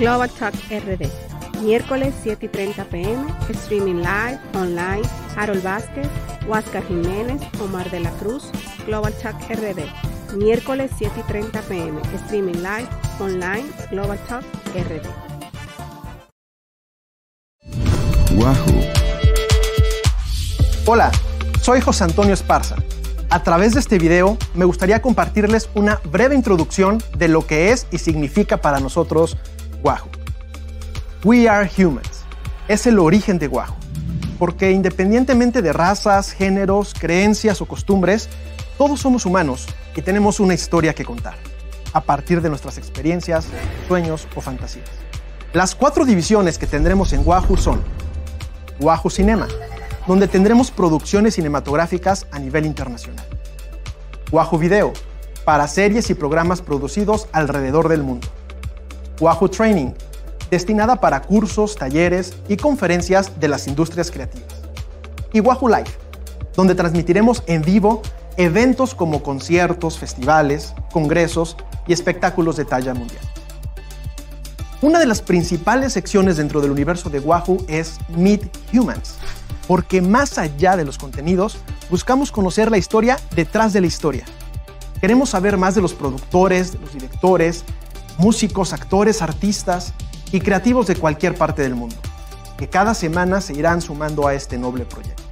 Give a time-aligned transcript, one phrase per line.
[0.00, 1.10] Global Talk RD.
[1.60, 5.02] Miércoles 7 y 30 pm, streaming live, online,
[5.36, 6.08] Harold Vázquez,
[6.48, 8.44] Huáscar Jiménez, Omar de la Cruz,
[8.86, 9.84] Global Talk RD.
[10.38, 14.42] Miércoles 7 y 30 pm, streaming live, online, Global Talk
[14.74, 15.06] RD.
[18.38, 18.80] Wahoo.
[20.86, 21.12] Hola,
[21.60, 22.76] soy José Antonio Esparza.
[23.28, 27.86] A través de este video me gustaría compartirles una breve introducción de lo que es
[27.92, 29.36] y significa para nosotros
[29.82, 30.10] Wahoo.
[31.24, 32.24] We are humans.
[32.68, 33.74] Es el origen de Wahoo.
[34.38, 38.28] Porque independientemente de razas, géneros, creencias o costumbres,
[38.78, 41.34] todos somos humanos y tenemos una historia que contar,
[41.92, 43.46] a partir de nuestras experiencias,
[43.88, 44.88] sueños o fantasías.
[45.52, 47.82] Las cuatro divisiones que tendremos en Wahoo son
[48.80, 49.48] Wahoo Cinema,
[50.06, 53.26] donde tendremos producciones cinematográficas a nivel internacional.
[54.30, 54.92] Wahoo Video,
[55.44, 58.28] para series y programas producidos alrededor del mundo.
[59.20, 59.92] Wahoo Training,
[60.50, 64.48] destinada para cursos, talleres y conferencias de las industrias creativas.
[65.32, 65.90] Y Wahoo Live,
[66.56, 68.02] donde transmitiremos en vivo
[68.36, 73.20] eventos como conciertos, festivales, congresos y espectáculos de talla mundial.
[74.82, 79.16] Una de las principales secciones dentro del universo de Wahoo es Meet Humans,
[79.68, 81.58] porque más allá de los contenidos,
[81.90, 84.24] buscamos conocer la historia detrás de la historia.
[85.00, 87.64] Queremos saber más de los productores, de los directores,
[88.20, 89.94] músicos, actores, artistas
[90.30, 91.96] y creativos de cualquier parte del mundo,
[92.58, 95.22] que cada semana se irán sumando a este noble proyecto.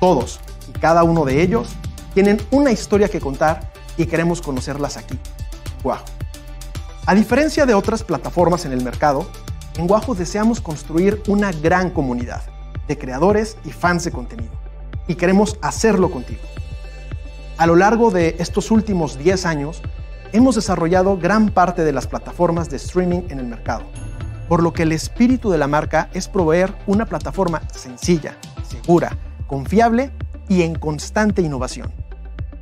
[0.00, 1.68] Todos y cada uno de ellos
[2.14, 5.18] tienen una historia que contar y queremos conocerlas aquí.
[5.84, 6.02] Wahoo.
[7.04, 9.30] A diferencia de otras plataformas en el mercado,
[9.76, 12.42] en Wahoo deseamos construir una gran comunidad
[12.88, 14.52] de creadores y fans de contenido
[15.06, 16.40] y queremos hacerlo contigo.
[17.58, 19.82] A lo largo de estos últimos 10 años,
[20.32, 23.82] hemos desarrollado gran parte de las plataformas de streaming en el mercado,
[24.48, 30.10] por lo que el espíritu de la marca es proveer una plataforma sencilla, segura, confiable
[30.48, 31.92] y en constante innovación,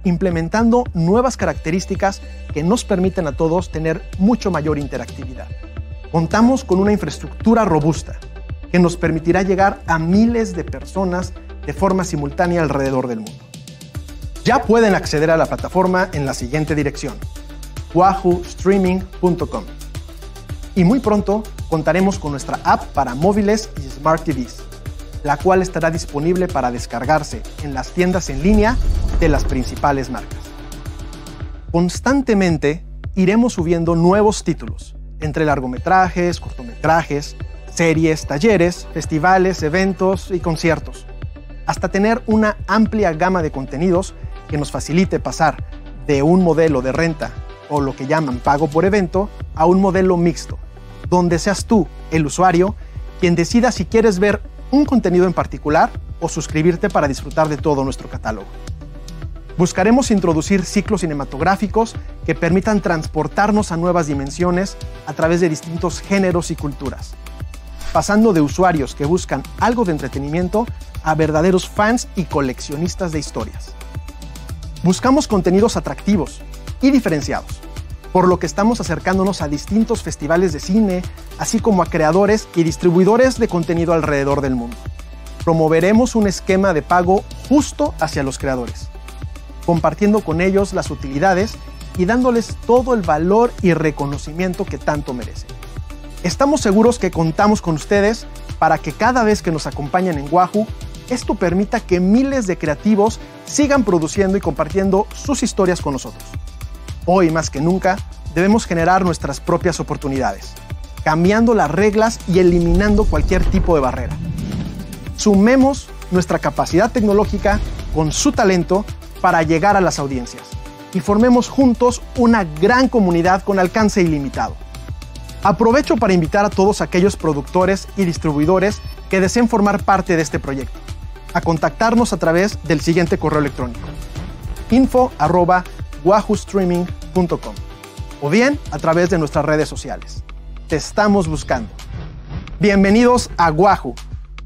[0.04, 5.48] implementando nuevas características que nos permiten a todos tener mucho mayor interactividad.
[6.10, 8.16] Contamos con una infraestructura robusta
[8.72, 11.34] que nos permitirá llegar a miles de personas
[11.66, 13.44] de forma simultánea alrededor del mundo.
[14.44, 17.14] Ya pueden acceder a la plataforma en la siguiente dirección
[17.94, 19.64] wahoostreaming.com.
[20.74, 24.62] Y muy pronto contaremos con nuestra app para móviles y smart TVs,
[25.24, 28.76] la cual estará disponible para descargarse en las tiendas en línea
[29.20, 30.38] de las principales marcas.
[31.72, 32.84] Constantemente
[33.14, 37.36] iremos subiendo nuevos títulos, entre largometrajes, cortometrajes,
[37.74, 41.06] series, talleres, festivales, eventos y conciertos,
[41.66, 44.14] hasta tener una amplia gama de contenidos
[44.48, 45.64] que nos facilite pasar
[46.06, 47.32] de un modelo de renta
[47.68, 50.58] o lo que llaman pago por evento a un modelo mixto,
[51.08, 52.74] donde seas tú, el usuario,
[53.20, 54.40] quien decida si quieres ver
[54.70, 55.90] un contenido en particular
[56.20, 58.46] o suscribirte para disfrutar de todo nuestro catálogo.
[59.56, 66.52] Buscaremos introducir ciclos cinematográficos que permitan transportarnos a nuevas dimensiones a través de distintos géneros
[66.52, 67.14] y culturas,
[67.92, 70.64] pasando de usuarios que buscan algo de entretenimiento
[71.02, 73.72] a verdaderos fans y coleccionistas de historias.
[74.84, 76.40] Buscamos contenidos atractivos,
[76.80, 77.60] y diferenciados,
[78.12, 81.02] por lo que estamos acercándonos a distintos festivales de cine,
[81.38, 84.76] así como a creadores y distribuidores de contenido alrededor del mundo.
[85.44, 88.88] Promoveremos un esquema de pago justo hacia los creadores,
[89.66, 91.54] compartiendo con ellos las utilidades
[91.96, 95.48] y dándoles todo el valor y reconocimiento que tanto merecen.
[96.22, 98.26] Estamos seguros que contamos con ustedes
[98.58, 100.66] para que cada vez que nos acompañen en Wahoo,
[101.10, 106.22] esto permita que miles de creativos sigan produciendo y compartiendo sus historias con nosotros.
[107.10, 107.96] Hoy más que nunca
[108.34, 110.52] debemos generar nuestras propias oportunidades,
[111.04, 114.14] cambiando las reglas y eliminando cualquier tipo de barrera.
[115.16, 117.60] Sumemos nuestra capacidad tecnológica
[117.94, 118.84] con su talento
[119.22, 120.42] para llegar a las audiencias
[120.92, 124.54] y formemos juntos una gran comunidad con alcance ilimitado.
[125.42, 130.38] Aprovecho para invitar a todos aquellos productores y distribuidores que deseen formar parte de este
[130.38, 130.78] proyecto
[131.32, 133.88] a contactarnos a través del siguiente correo electrónico
[134.70, 135.10] info
[136.04, 137.54] wahoostreaming.com
[138.20, 140.24] o bien a través de nuestras redes sociales.
[140.68, 141.68] Te estamos buscando.
[142.60, 143.94] Bienvenidos a Wahoo,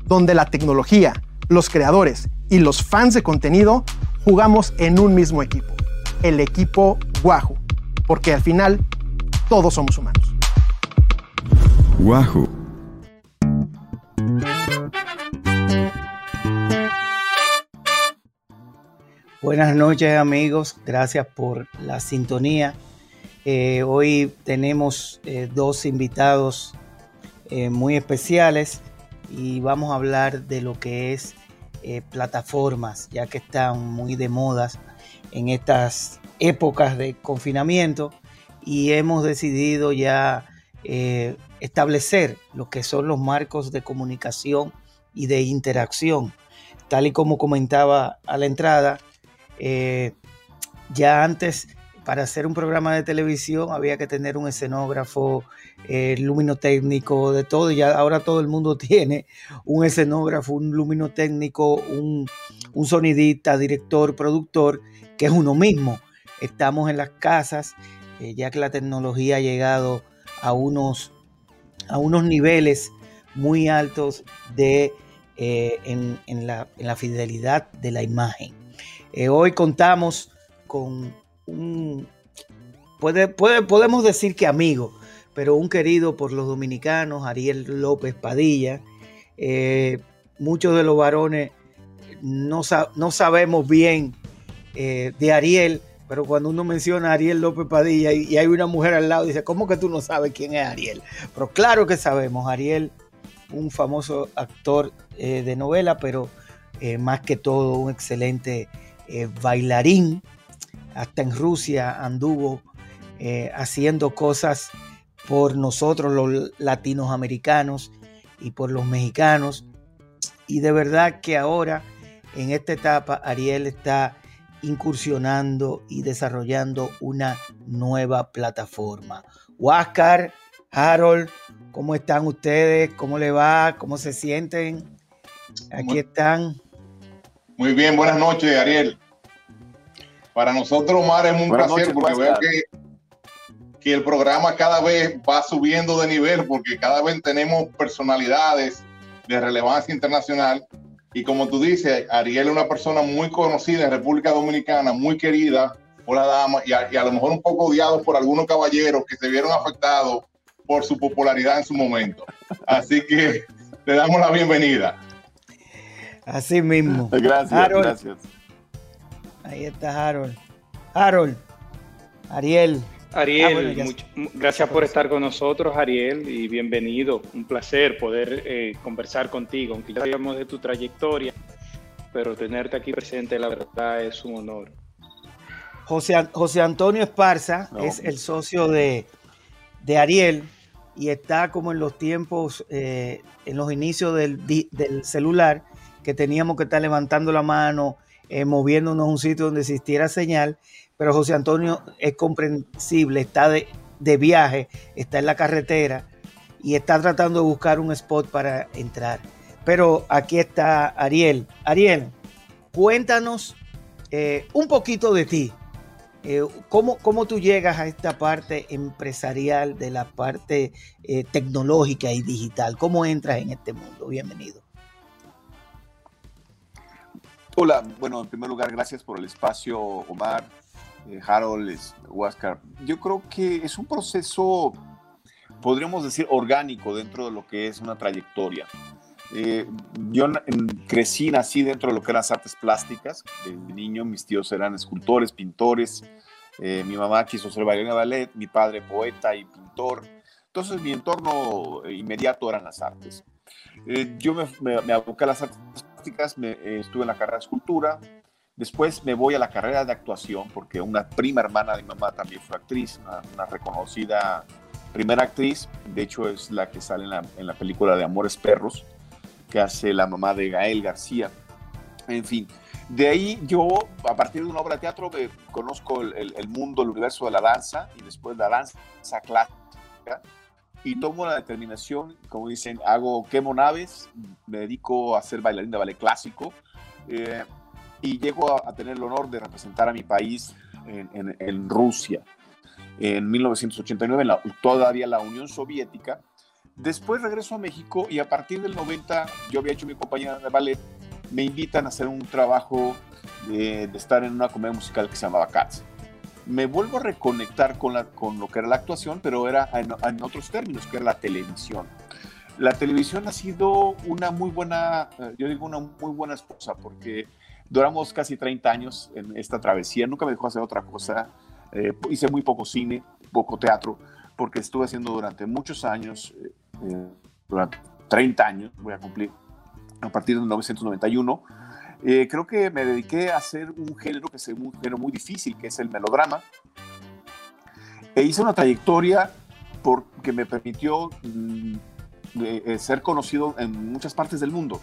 [0.05, 1.15] donde la tecnología,
[1.49, 3.85] los creadores y los fans de contenido
[4.25, 5.73] jugamos en un mismo equipo,
[6.23, 7.57] el equipo Wahoo,
[8.07, 8.85] porque al final
[9.49, 10.35] todos somos humanos.
[11.99, 12.62] Wahoo.
[19.43, 22.75] Buenas noches amigos, gracias por la sintonía
[23.45, 26.75] Eh, hoy tenemos eh, dos invitados
[27.51, 28.83] eh, muy especiales
[29.29, 31.35] y vamos a hablar de lo que es
[32.11, 34.79] plataformas, ya que están muy de modas
[35.33, 38.13] en estas épocas de confinamiento
[38.65, 40.47] y hemos decidido ya
[40.85, 44.73] establecer lo que son los marcos de comunicación
[45.13, 46.33] y de interacción.
[46.87, 49.01] Tal y como comentaba a la entrada,
[50.95, 51.69] ya antes
[52.05, 55.45] para hacer un programa de televisión había que tener un escenógrafo,
[55.89, 57.71] eh, luminotécnico, de todo.
[57.71, 59.27] Y ya ahora todo el mundo tiene
[59.65, 62.29] un escenógrafo, un luminotécnico, un,
[62.73, 64.83] un sonidista, director, productor,
[65.17, 66.01] que es uno mismo.
[66.41, 67.75] Estamos en las casas,
[68.21, 70.03] eh, ya que la tecnología ha llegado
[70.41, 71.13] a unos,
[71.89, 72.91] a unos niveles
[73.35, 74.25] muy altos
[74.57, 74.93] de,
[75.37, 78.62] eh, en, la, en, la, fidelidad de la imagen.
[79.29, 80.31] Hoy contamos
[80.67, 81.15] con
[82.99, 84.93] puede, puede, podemos decir que amigo,
[85.35, 88.81] pero un querido por los dominicanos, Ariel López Padilla.
[89.37, 89.99] Eh,
[90.39, 91.51] muchos de los varones
[92.21, 92.63] no,
[92.95, 94.15] no sabemos bien
[94.75, 98.95] eh, de Ariel, pero cuando uno menciona a Ariel López Padilla y, hay una mujer
[98.95, 101.03] al lado, dice, ¿cómo que tú no sabes quién es Ariel?
[101.35, 102.93] Pero claro que sabemos, Ariel,
[103.51, 106.29] un famoso actor eh, de novela, pero
[106.99, 108.69] más que todo un excelente
[109.41, 110.23] bailarín
[110.95, 112.63] hasta en Rusia anduvo
[113.19, 114.71] eh, haciendo cosas
[115.29, 117.93] por nosotros los latinoamericanos
[118.41, 119.65] y por los mexicanos.
[120.47, 121.83] Y de verdad que ahora,
[122.35, 124.17] en esta etapa, Ariel está
[124.63, 129.25] incursionando y desarrollando una nueva plataforma.
[129.59, 130.33] Huáscar,
[130.71, 131.29] Harold,
[131.71, 132.93] ¿cómo están ustedes?
[132.95, 133.77] ¿Cómo le va?
[133.79, 134.99] ¿Cómo se sienten?
[135.71, 136.61] Aquí están.
[137.63, 138.99] Muy bien, buenas noches, Ariel.
[140.33, 142.63] Para nosotros, Omar, es un placer porque veo que,
[143.79, 148.83] que el programa cada vez va subiendo de nivel porque cada vez tenemos personalidades
[149.29, 150.67] de relevancia internacional.
[151.15, 155.77] Y como tú dices, Ariel es una persona muy conocida en República Dominicana, muy querida
[156.05, 159.05] por la dama y a, y a lo mejor un poco odiado por algunos caballeros
[159.09, 160.25] que se vieron afectados
[160.67, 162.25] por su popularidad en su momento.
[162.67, 163.45] Así que
[163.87, 164.99] le damos la bienvenida.
[166.25, 167.09] Así mismo.
[167.13, 168.19] Gracias, gracias.
[169.45, 170.37] Ahí está Harold.
[170.95, 171.37] Harold,
[172.31, 172.81] Ariel.
[173.13, 177.21] Ariel, ah, gracias por estar con nosotros, Ariel, y bienvenido.
[177.35, 181.35] Un placer poder eh, conversar contigo, aunque ya sabíamos de tu trayectoria,
[182.13, 184.73] pero tenerte aquí presente, la verdad, es un honor.
[185.85, 189.05] José, José Antonio Esparza es el socio de,
[189.83, 190.45] de, Ariel
[190.97, 195.65] y está como en los tiempos, eh, en los inicios del, del celular,
[196.03, 197.97] que teníamos que estar levantando la mano
[198.35, 200.59] eh, moviéndonos a un sitio donde existiera señal,
[200.97, 203.67] pero José Antonio es comprensible, está de,
[204.17, 206.09] viaje, está en la carretera
[206.63, 209.21] y está tratando de buscar un spot para entrar.
[209.67, 211.47] Pero aquí está Ariel.
[211.65, 212.11] Ariel,
[212.73, 213.55] cuéntanos
[214.11, 215.53] eh, un poquito de ti.
[216.25, 216.41] Eh,
[216.71, 220.73] ¿cómo, ¿cómo, tú llegas a esta parte empresarial de la parte
[221.33, 222.79] tecnológica y digital?
[222.79, 224.07] ¿Cómo entras en este mundo?
[224.07, 224.63] Bienvenido.
[227.55, 230.43] Hola, bueno, en primer lugar, gracias por el espacio, Omar,
[231.07, 231.79] eh, Harold,
[232.09, 232.59] Huáscar.
[232.87, 234.73] Yo creo que es un proceso,
[235.61, 238.67] podríamos decir, orgánico dentro de lo que es una trayectoria.
[239.35, 239.67] Eh,
[240.11, 240.29] yo
[240.87, 243.23] crecí, nací dentro de lo que eran las artes plásticas.
[243.45, 246.05] De niño mis tíos eran escultores, pintores.
[246.59, 250.05] Eh, mi mamá quiso ser bailarina de ballet, mi padre poeta y pintor.
[250.47, 253.25] Entonces mi entorno inmediato eran las artes.
[254.19, 255.59] yo me, me, me aboqué a las artes
[256.37, 257.99] me, eh, estuve en la carrera de escultura,
[258.57, 262.13] después me voy a la carrera de actuación porque una prima hermana de mi mamá
[262.13, 263.01] también fue actriz,
[263.35, 264.45] una, reconocida
[264.93, 268.37] primera actriz, de hecho es la que sale en la, en la, película de Amores
[268.37, 268.85] Perros,
[269.51, 271.31] que hace la mamá de Gael García.
[272.09, 272.47] En fin,
[272.89, 273.69] de ahí yo,
[274.09, 277.31] a partir de una obra de teatro, me conozco el, el mundo, el universo de
[277.31, 280.21] la danza y después la danza clásica
[280.85, 284.09] y tomo la determinación, como dicen, hago, quemo naves,
[284.47, 286.53] me dedico a ser bailarín de ballet clásico
[287.09, 287.45] eh,
[288.01, 290.55] y llego a, tener el honor de representar a mi país
[290.87, 292.23] en, Rusia
[292.99, 296.21] en 1989, en todavía la Unión Soviética.
[296.75, 300.49] Después regreso a México y a partir del 90 yo había hecho mi compañía de
[300.49, 300.79] ballet,
[301.31, 302.97] me invitan a hacer un trabajo
[303.47, 305.85] de, de estar en una comedia musical que se llamaba Cats
[306.47, 310.23] me vuelvo a reconectar con, la, con lo que era la actuación, pero era en,
[310.23, 311.87] otros términos, que era la televisión.
[312.59, 317.27] La televisión ha sido una muy buena, eh, yo digo una muy buena esposa, porque
[317.69, 321.29] duramos casi 30 años en esta travesía, nunca me dejó hacer otra cosa,
[321.73, 323.99] eh, hice muy poco cine, poco teatro,
[324.37, 327.09] porque estuve haciendo durante muchos años, eh,
[327.49, 329.31] durante 30 años, voy a cumplir,
[330.01, 331.43] a partir de 1991,
[332.03, 335.69] creo que me dediqué a hacer un género que es un género muy difícil, que
[335.69, 336.41] es el melodrama.
[338.15, 339.31] E hice una trayectoria
[339.83, 341.75] porque me permitió mm,
[342.79, 344.81] ser conocido en muchas partes del mundo.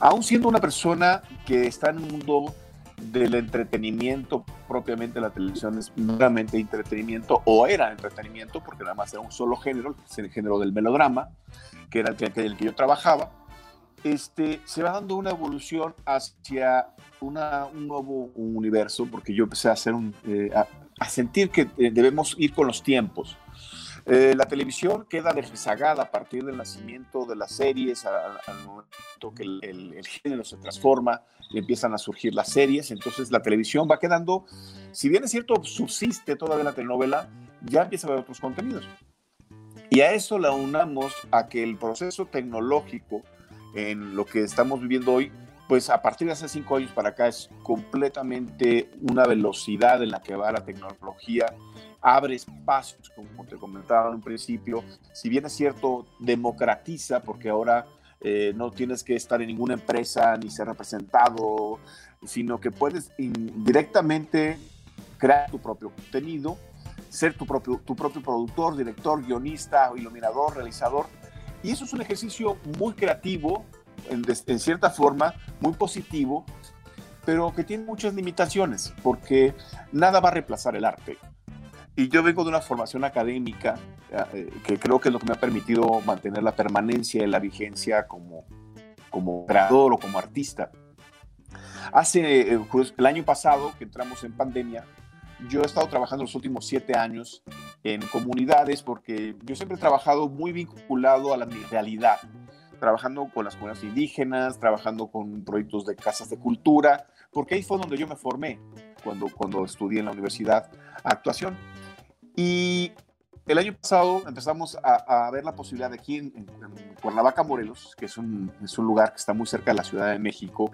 [0.00, 2.54] Aún siendo una persona que está en un mundo
[3.00, 9.20] del entretenimiento, propiamente la televisión es meramente entretenimiento, o era entretenimiento, porque nada más era
[9.20, 11.28] un solo género, el género del melodrama,
[11.90, 13.30] que era el que, el que yo trabajaba,
[14.04, 16.88] este, se va dando una evolución hacia
[17.20, 20.50] una, un nuevo universo, porque yo empecé a, hacer un, eh,
[20.98, 23.36] a, sentir que eh, debemos ir con los tiempos.
[24.06, 29.42] Eh, la televisión queda rezagada a partir del nacimiento de las series, al, momento que
[29.42, 34.44] el, género se transforma y empiezan a surgir las series, entonces la televisión va quedando,
[34.92, 37.28] si bien es cierto, subsiste todavía la telenovela,
[37.62, 38.86] ya empieza a haber otros contenidos.
[39.90, 43.22] Y a eso la unamos a que el proceso tecnológico
[43.76, 45.30] en lo que estamos viviendo hoy,
[45.68, 50.22] pues a partir de hace cinco años para acá es completamente una velocidad en la
[50.22, 51.46] que va la tecnología
[52.00, 57.84] abre espacios, como te comentaba en un principio, si bien es cierto, democratiza, porque ahora
[58.20, 61.80] eh, no tienes que estar en ninguna empresa ni ser representado,
[62.24, 64.56] sino que puedes directamente
[65.18, 66.56] crear tu propio contenido,
[67.08, 71.06] ser tu propio, tu propio productor, director, guionista, iluminador, realizador.
[71.62, 73.64] Y eso es un ejercicio muy creativo,
[74.08, 76.44] en, en cierta forma, muy positivo,
[77.24, 79.54] pero que tiene muchas limitaciones, porque
[79.92, 81.18] nada va a reemplazar el arte.
[81.96, 83.76] Y yo vengo de una formación académica
[84.32, 87.40] eh, que creo que es lo que me ha permitido mantener la permanencia y la
[87.40, 88.44] vigencia como,
[89.10, 90.70] como creador o como artista.
[91.92, 92.60] Hace eh,
[92.98, 94.84] el año pasado, que entramos en pandemia,
[95.48, 97.42] yo he estado trabajando los últimos siete años
[97.94, 102.18] en comunidades porque yo siempre he trabajado muy vinculado a la realidad,
[102.80, 107.78] trabajando con las comunidades indígenas, trabajando con proyectos de casas de cultura, porque ahí fue
[107.78, 108.58] donde yo me formé
[109.04, 110.68] cuando, cuando estudié en la universidad
[111.04, 111.56] actuación.
[112.34, 112.90] Y
[113.46, 116.46] el año pasado empezamos a, ver la posibilidad de aquí en,
[117.00, 120.10] Cuernavaca, Morelos, que es un, es un, lugar que está muy cerca de la Ciudad
[120.10, 120.72] de México,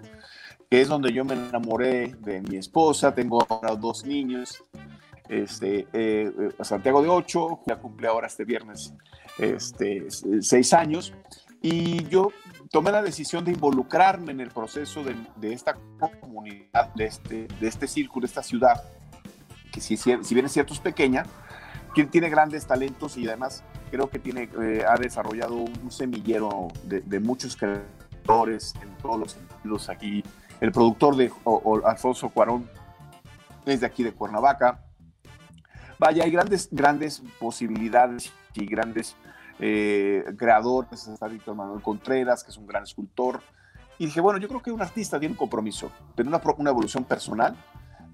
[0.67, 4.63] que es donde yo me enamoré de mi esposa, tengo ahora dos niños,
[5.29, 8.93] este, eh, eh, Santiago de 8, ya cumple ahora este viernes
[9.37, 10.07] este,
[10.41, 11.13] seis años,
[11.61, 12.29] y yo
[12.71, 15.77] tomé la decisión de involucrarme en el proceso de, de esta
[16.19, 18.83] comunidad, de este, de este círculo, de esta ciudad,
[19.71, 21.25] que si, si bien es cierto es pequeña,
[21.93, 27.19] quien tiene grandes talentos y además creo que tiene, eh, ha desarrollado un semillero de,
[27.19, 30.23] muchos creadores en todos los sentidos aquí.
[30.59, 31.31] El productor de
[31.85, 32.67] Alfonso Cuarón
[33.65, 34.83] es de aquí de Cuernavaca.
[36.03, 39.15] Vaya, hay grandes, grandes posibilidades y grandes
[39.57, 41.07] eh, creadores.
[41.07, 43.39] Está Víctor Manuel Contreras, que es un gran escultor.
[43.97, 47.05] Y dije, bueno, yo creo que un artista tiene un compromiso, tiene una, una evolución
[47.05, 47.55] personal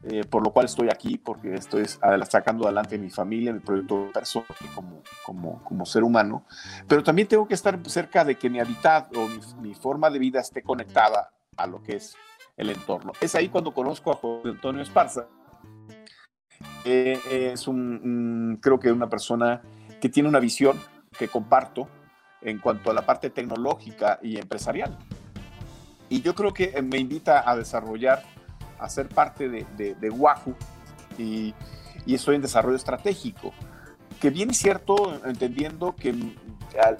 [0.03, 4.47] eh, por lo cual estoy aquí, porque estoy sacando adelante mi familia, mi proyecto personal
[4.73, 6.45] como, como, como ser humano,
[6.87, 9.27] pero también tengo que estar cerca de que mi hábitat o
[9.59, 12.15] mi, forma de vida esté conectada a lo que es
[12.55, 13.11] el entorno.
[13.19, 15.27] Es ahí cuando conozco a José Antonio Esparza.
[16.85, 19.61] Eh, es un, creo que una persona
[19.99, 20.79] que tiene una visión
[21.17, 21.87] que comparto
[22.41, 24.97] en cuanto a la parte tecnológica y empresarial.
[26.07, 28.23] Y yo creo que me invita a desarrollar
[28.79, 30.55] a ser parte de, de, Wahoo
[31.17, 31.53] y,
[32.05, 33.53] y, estoy en desarrollo estratégico.
[34.21, 36.15] Que bien es cierto, entendiendo que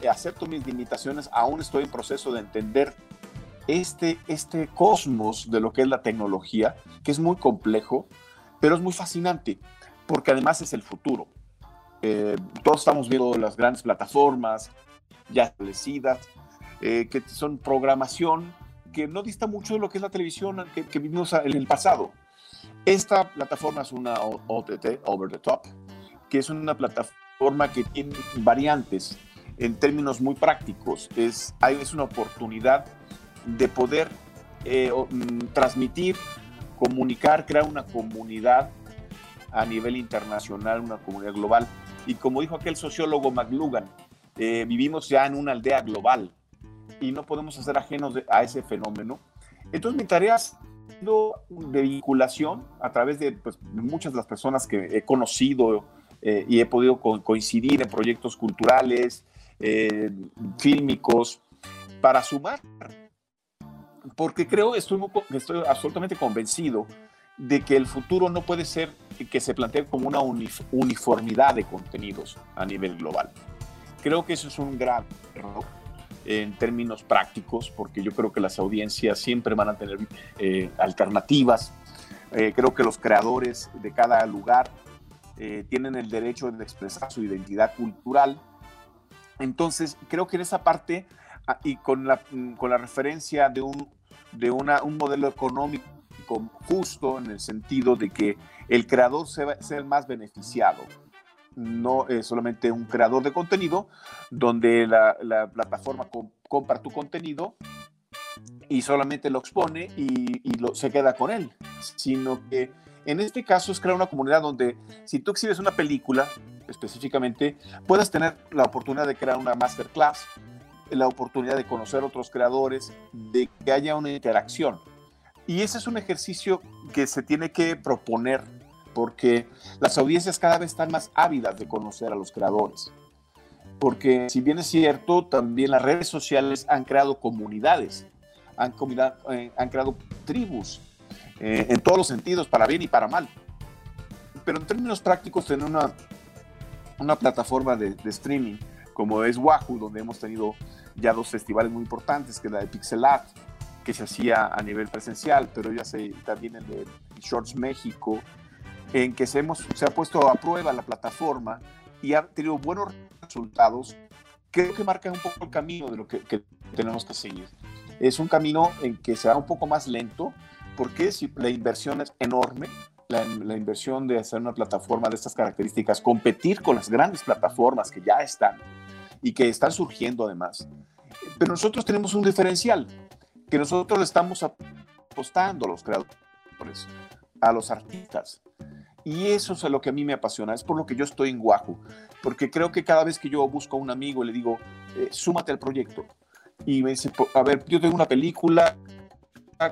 [0.10, 2.94] acepto mis limitaciones, aún estoy en proceso de entender
[3.68, 8.08] este, este cosmos de lo que es la tecnología, que es muy complejo,
[8.60, 9.60] pero es muy fascinante,
[10.06, 11.28] porque además es el futuro.
[12.02, 14.72] Eh, todos estamos viendo las grandes plataformas
[15.30, 16.20] ya establecidas,
[16.82, 18.54] eh, que son programación
[18.94, 22.12] que no dista mucho de lo que es la televisión que, vimos en el pasado.
[22.86, 25.62] Esta plataforma es una OTT, Over the Top,
[26.30, 29.18] que es una plataforma que tiene variantes
[29.58, 31.10] en términos muy prácticos.
[31.16, 32.86] Es, es una oportunidad
[33.46, 34.10] de poder
[34.66, 36.16] eh, mm, transmitir,
[36.80, 38.72] comunicar, crear una comunidad
[39.52, 41.68] a nivel internacional, una comunidad global.
[42.08, 43.86] Y como dijo aquel sociólogo McLugan,
[44.38, 46.32] eh, vivimos ya en una aldea global
[47.02, 49.20] y no podemos hacer ajenos a ese fenómeno.
[49.72, 54.66] Entonces mi tarea ha sido de vinculación a través de, pues, muchas de las personas
[54.66, 55.86] que he conocido
[56.22, 59.26] eh, y he podido coincidir en proyectos culturales,
[59.60, 60.12] eh,
[60.58, 61.42] fílmicos,
[62.02, 62.62] para sumar.
[64.16, 65.02] Porque creo, estoy,
[65.32, 66.88] estoy absolutamente convencido
[67.38, 68.94] de que el futuro no puede ser
[69.32, 73.30] que se plantee como una uniformidad de contenidos a nivel global.
[74.02, 75.66] Creo que eso es un gran error
[76.26, 80.00] en términos prácticos, porque yo creo que las audiencias siempre van a tener
[80.38, 81.74] eh, alternativas.
[82.32, 84.70] Eh, creo que los creadores de cada lugar
[85.38, 88.40] eh, tienen el derecho de expresar su identidad cultural.
[89.40, 91.08] Entonces, creo que en esa parte,
[91.64, 92.22] y con la,
[92.58, 93.90] con la referencia de, un,
[94.32, 95.86] de una, un modelo económico
[96.68, 98.38] justo en el sentido de que
[98.68, 100.84] el creador sea, sea el más beneficiado,
[101.56, 103.90] no es solamente un creador de contenido,
[104.30, 106.08] donde la, plataforma
[106.48, 107.56] compra tu contenido
[108.70, 110.42] y solamente lo expone y,
[110.74, 111.52] se queda con él,
[111.96, 112.72] sino que
[113.06, 116.28] en este caso es crear una comunidad donde si tú exhibes una película
[116.68, 120.26] específicamente, puedas tener la oportunidad de crear una masterclass,
[120.92, 124.80] la oportunidad de conocer otros creadores, de que haya una interacción.
[125.48, 126.62] Y ese es un ejercicio
[126.94, 128.44] que se tiene que proponer
[128.94, 129.48] porque
[129.80, 132.92] las audiencias cada vez están más ávidas de conocer a los creadores.
[133.80, 138.06] Porque si bien es cierto, también las redes sociales han creado comunidades,
[138.58, 138.74] han,
[139.32, 140.82] eh, creado tribus,
[141.40, 143.30] eh, en todos los sentidos, para bien y para mal.
[144.44, 145.94] Pero en términos prácticos, tener una,
[147.00, 148.58] una plataforma de, streaming
[149.00, 150.56] como es Wahoo, donde hemos tenido
[150.94, 153.30] ya dos festivales muy importantes, que es la de Pixel Art,
[153.82, 156.86] que se hacía a nivel presencial, pero ya se también el de
[157.18, 158.20] Shorts México,
[158.92, 161.62] en que se, hemos, se ha puesto a prueba la plataforma
[162.02, 163.96] y ha tenido buenos resultados,
[164.52, 166.44] creo que marca un poco el camino de lo que,
[166.76, 167.48] tenemos que seguir.
[168.02, 170.34] Es un camino en que será un poco más lento,
[170.76, 172.68] porque si la inversión es enorme,
[173.08, 177.90] la, la, inversión de hacer una plataforma de estas características, competir con las grandes plataformas
[177.92, 178.58] que ya están
[179.22, 180.68] y que están surgiendo además.
[181.38, 182.88] Pero nosotros tenemos un diferencial,
[183.50, 186.88] que nosotros le estamos apostando a los creadores,
[187.42, 188.42] a los artistas,
[189.04, 191.30] y eso es lo que a mí me apasiona, es por lo que yo estoy
[191.30, 191.80] en Guajo,
[192.22, 194.58] porque creo que cada vez que yo busco a un amigo y le digo,
[194.98, 196.06] eh, súmate al proyecto,
[196.66, 198.78] y me dice, a ver, yo tengo una película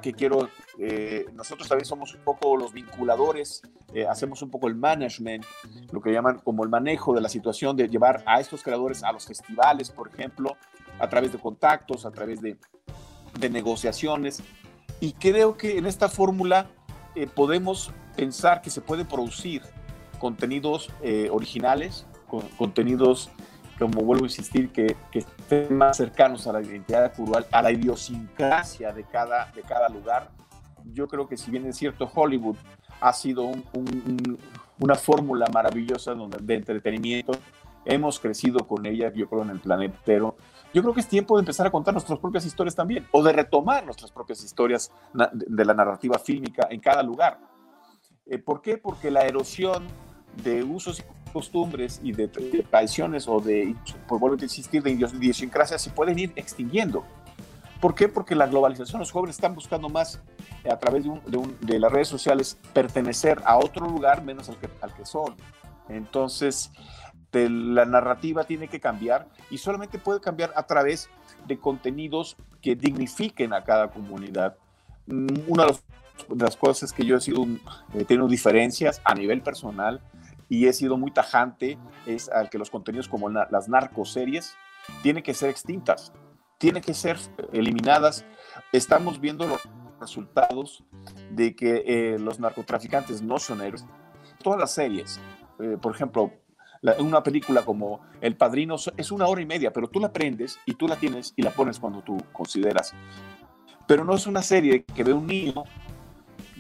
[0.02, 3.62] que quiero, eh, nosotros también somos un poco los vinculadores,
[3.94, 5.46] eh, hacemos un poco el management,
[5.92, 9.12] lo que llaman como el manejo de la situación, de llevar a estos creadores a
[9.12, 10.58] los festivales, por ejemplo,
[11.00, 12.58] a través de contactos, a través de,
[13.40, 14.42] de negociaciones,
[15.00, 16.68] y creo que en esta fórmula
[17.34, 19.62] podemos pensar que se puede producir
[20.20, 22.06] contenidos eh, originales,
[22.58, 23.30] contenidos,
[23.80, 28.92] como vuelvo a insistir, que, estén más cercanos a la identidad cultural, a la idiosincrasia
[28.92, 30.30] de cada, de cada lugar.
[30.94, 32.58] Yo creo que si bien es cierto, Hollywood
[33.02, 33.52] ha sido
[34.80, 37.34] una fórmula maravillosa de entretenimiento,
[37.86, 40.36] hemos crecido con ella, yo creo, en el planeta entero.
[40.74, 43.34] Yo creo que es tiempo de empezar a contar nuestras propias historias también, o de
[43.34, 47.40] retomar nuestras propias historias de la narrativa fílmica en cada lugar
[48.30, 48.78] eh, ¿Por qué?
[48.78, 49.88] Porque la erosión
[50.44, 53.76] de usos y costumbres y de, tradiciones o de,
[54.08, 57.06] por volver a insistir, de idiosincrasia se pueden ir extinguiendo.
[57.80, 58.10] ¿Por qué?
[58.10, 60.22] Porque la globalización, los jóvenes están buscando más
[60.64, 64.94] eh, a través de, las redes sociales pertenecer a otro lugar menos al que, al
[64.94, 65.36] que son.
[65.90, 66.72] Entonces,
[67.32, 71.10] la narrativa tiene que cambiar y solamente puede cambiar a través
[71.46, 74.58] de contenidos que dignifiquen a cada comunidad.
[75.06, 75.84] Mm, uno de los
[76.30, 77.46] de las cosas que yo he sido,
[77.94, 80.02] he tenido diferencias a nivel personal
[80.50, 84.56] y he sido muy tajante es al que los contenidos como las narcoseries
[85.04, 86.14] tienen que ser extintas,
[86.58, 87.18] tienen que ser
[87.54, 88.26] eliminadas.
[88.72, 89.62] Estamos viendo los
[90.00, 90.84] resultados
[91.32, 93.86] de que eh, los narcotraficantes no son héroes.
[94.44, 95.20] Todas las series,
[95.60, 96.32] eh, por ejemplo,
[97.00, 100.76] una película como El Padrino es una hora y media, pero tú la prendes y
[100.76, 102.94] tú la tienes y la pones cuando tú consideras.
[103.88, 105.64] Pero no es una serie que ve un niño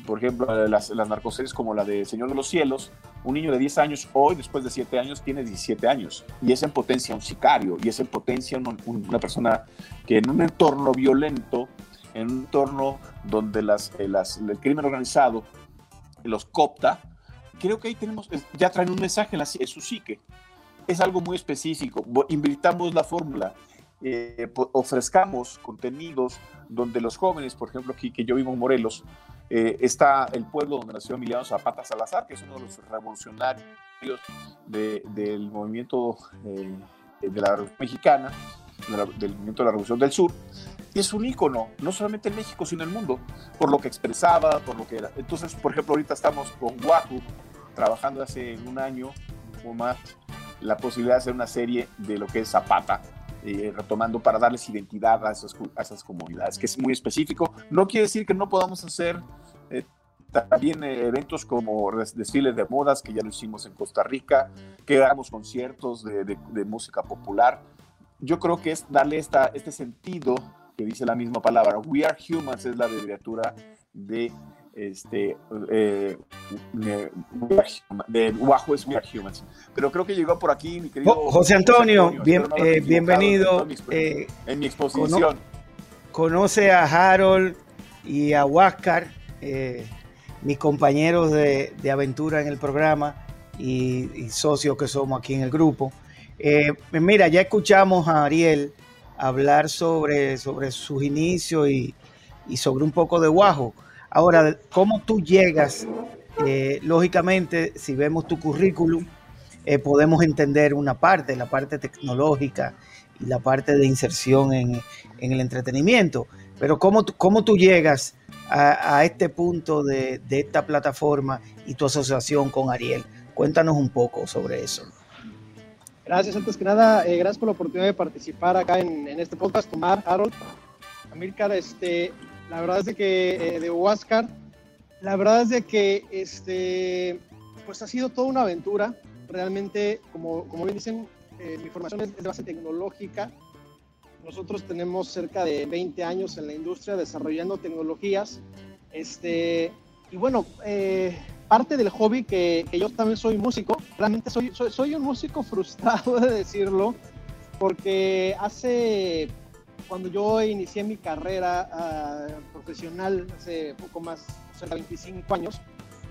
[0.07, 2.91] por ejemplo, las, las narcoseries como la de Señor de los Cielos,
[3.25, 6.63] un niño de 10 años hoy, después de 7 años, tiene 17 años y es
[6.63, 9.65] en potencia un sicario y es en potencia una persona
[10.05, 11.67] que en un entorno violento,
[12.13, 15.43] en un entorno donde las, eh, las, el crimen organizado
[16.23, 17.01] los copta,
[17.59, 20.21] creo que ahí tenemos, ya traen un mensaje en, la, en su psique.
[20.87, 22.05] Es algo muy específico.
[22.29, 23.53] Invitamos la fórmula.
[24.01, 26.39] Eh, ofrezcamos contenidos
[26.69, 29.03] donde los jóvenes, por ejemplo, aquí que yo vivo en Morelos,
[29.49, 34.19] eh, está el pueblo donde nació Emiliano Zapata Salazar, que es uno de los revolucionarios
[34.65, 36.75] del movimiento eh,
[37.21, 38.31] de la Revolución Mexicana,
[39.17, 40.31] del movimiento de la Revolución del Sur,
[40.93, 43.19] y es un ícono, no solamente en México, sino en el mundo,
[43.57, 45.11] por lo que expresaba, por lo que era.
[45.15, 47.21] Entonces, por ejemplo, ahorita estamos con Wahoo,
[47.75, 49.11] trabajando hace un año
[49.65, 49.97] o más,
[50.59, 53.01] la posibilidad de hacer una serie de lo que es Zapata,
[53.47, 57.53] eh, retomando para darles identidad a esas, a esas comunidades, que es muy específico.
[57.69, 59.21] No quiere decir que no podamos hacer
[59.69, 59.85] eh,
[60.31, 64.51] también eventos como desfiles de modas, que ya lo hicimos en Costa Rica,
[64.85, 67.61] que hagamos conciertos de, de, música popular.
[68.19, 70.35] Yo creo que es darle esta, este sentido
[70.75, 71.79] que dice la misma palabra.
[71.79, 73.55] We are humans es la abreviatura
[73.93, 74.29] de
[74.77, 75.35] este
[75.71, 76.17] eh,
[76.73, 79.43] de Wahoo es We Are Humans.
[79.73, 83.75] Pero creo que llegó por aquí mi querido José Antonio, bien, eh, bienvenido en mi,
[83.89, 85.37] eh, en mi exposición.
[86.11, 87.55] conoce a Harold
[88.05, 89.07] y a Huáscar,
[90.41, 93.25] mis compañeros de, de, aventura en el programa
[93.57, 95.91] y, socios que somos aquí en el grupo.
[96.91, 98.71] mira, ya escuchamos a Ariel
[99.17, 101.95] hablar sobre, sobre sus inicios y,
[102.47, 103.73] y sobre un poco de Wahoo.
[104.09, 105.87] Ahora, ¿cómo tú llegas?
[106.45, 109.05] Eh, lógicamente, si vemos tu currículum,
[109.65, 112.75] eh, podemos entender una parte, la parte tecnológica
[113.19, 114.81] y la parte de inserción en,
[115.19, 116.27] el entretenimiento.
[116.59, 118.15] Pero ¿cómo, cómo tú llegas
[118.49, 123.03] a, este punto de, esta plataforma y tu asociación con Ariel?
[123.33, 124.83] Cuéntanos un poco sobre eso.
[126.05, 129.69] Gracias, antes que nada, eh, gracias por la oportunidad de participar acá en, este podcast,
[129.69, 130.33] Tomar, Harold,
[131.11, 132.13] Amílcar, este,
[132.49, 134.27] la verdad es de que eh, de Huáscar,
[135.01, 137.19] la verdad es de que este,
[137.65, 138.95] pues ha sido toda una aventura.
[139.27, 141.07] Realmente, como, como bien dicen,
[141.39, 143.29] eh, mi formación es de base tecnológica.
[144.23, 148.39] Nosotros tenemos cerca de 20 años en la industria desarrollando tecnologías.
[148.91, 149.71] Este,
[150.11, 154.71] y bueno, eh, parte del hobby que, que, yo también soy músico, realmente soy, soy,
[154.71, 156.95] soy un músico frustrado de decirlo,
[157.59, 159.27] porque hace
[159.87, 164.25] cuando yo inicié mi carrera ah, profesional hace poco más,
[164.59, 165.61] de 25 años,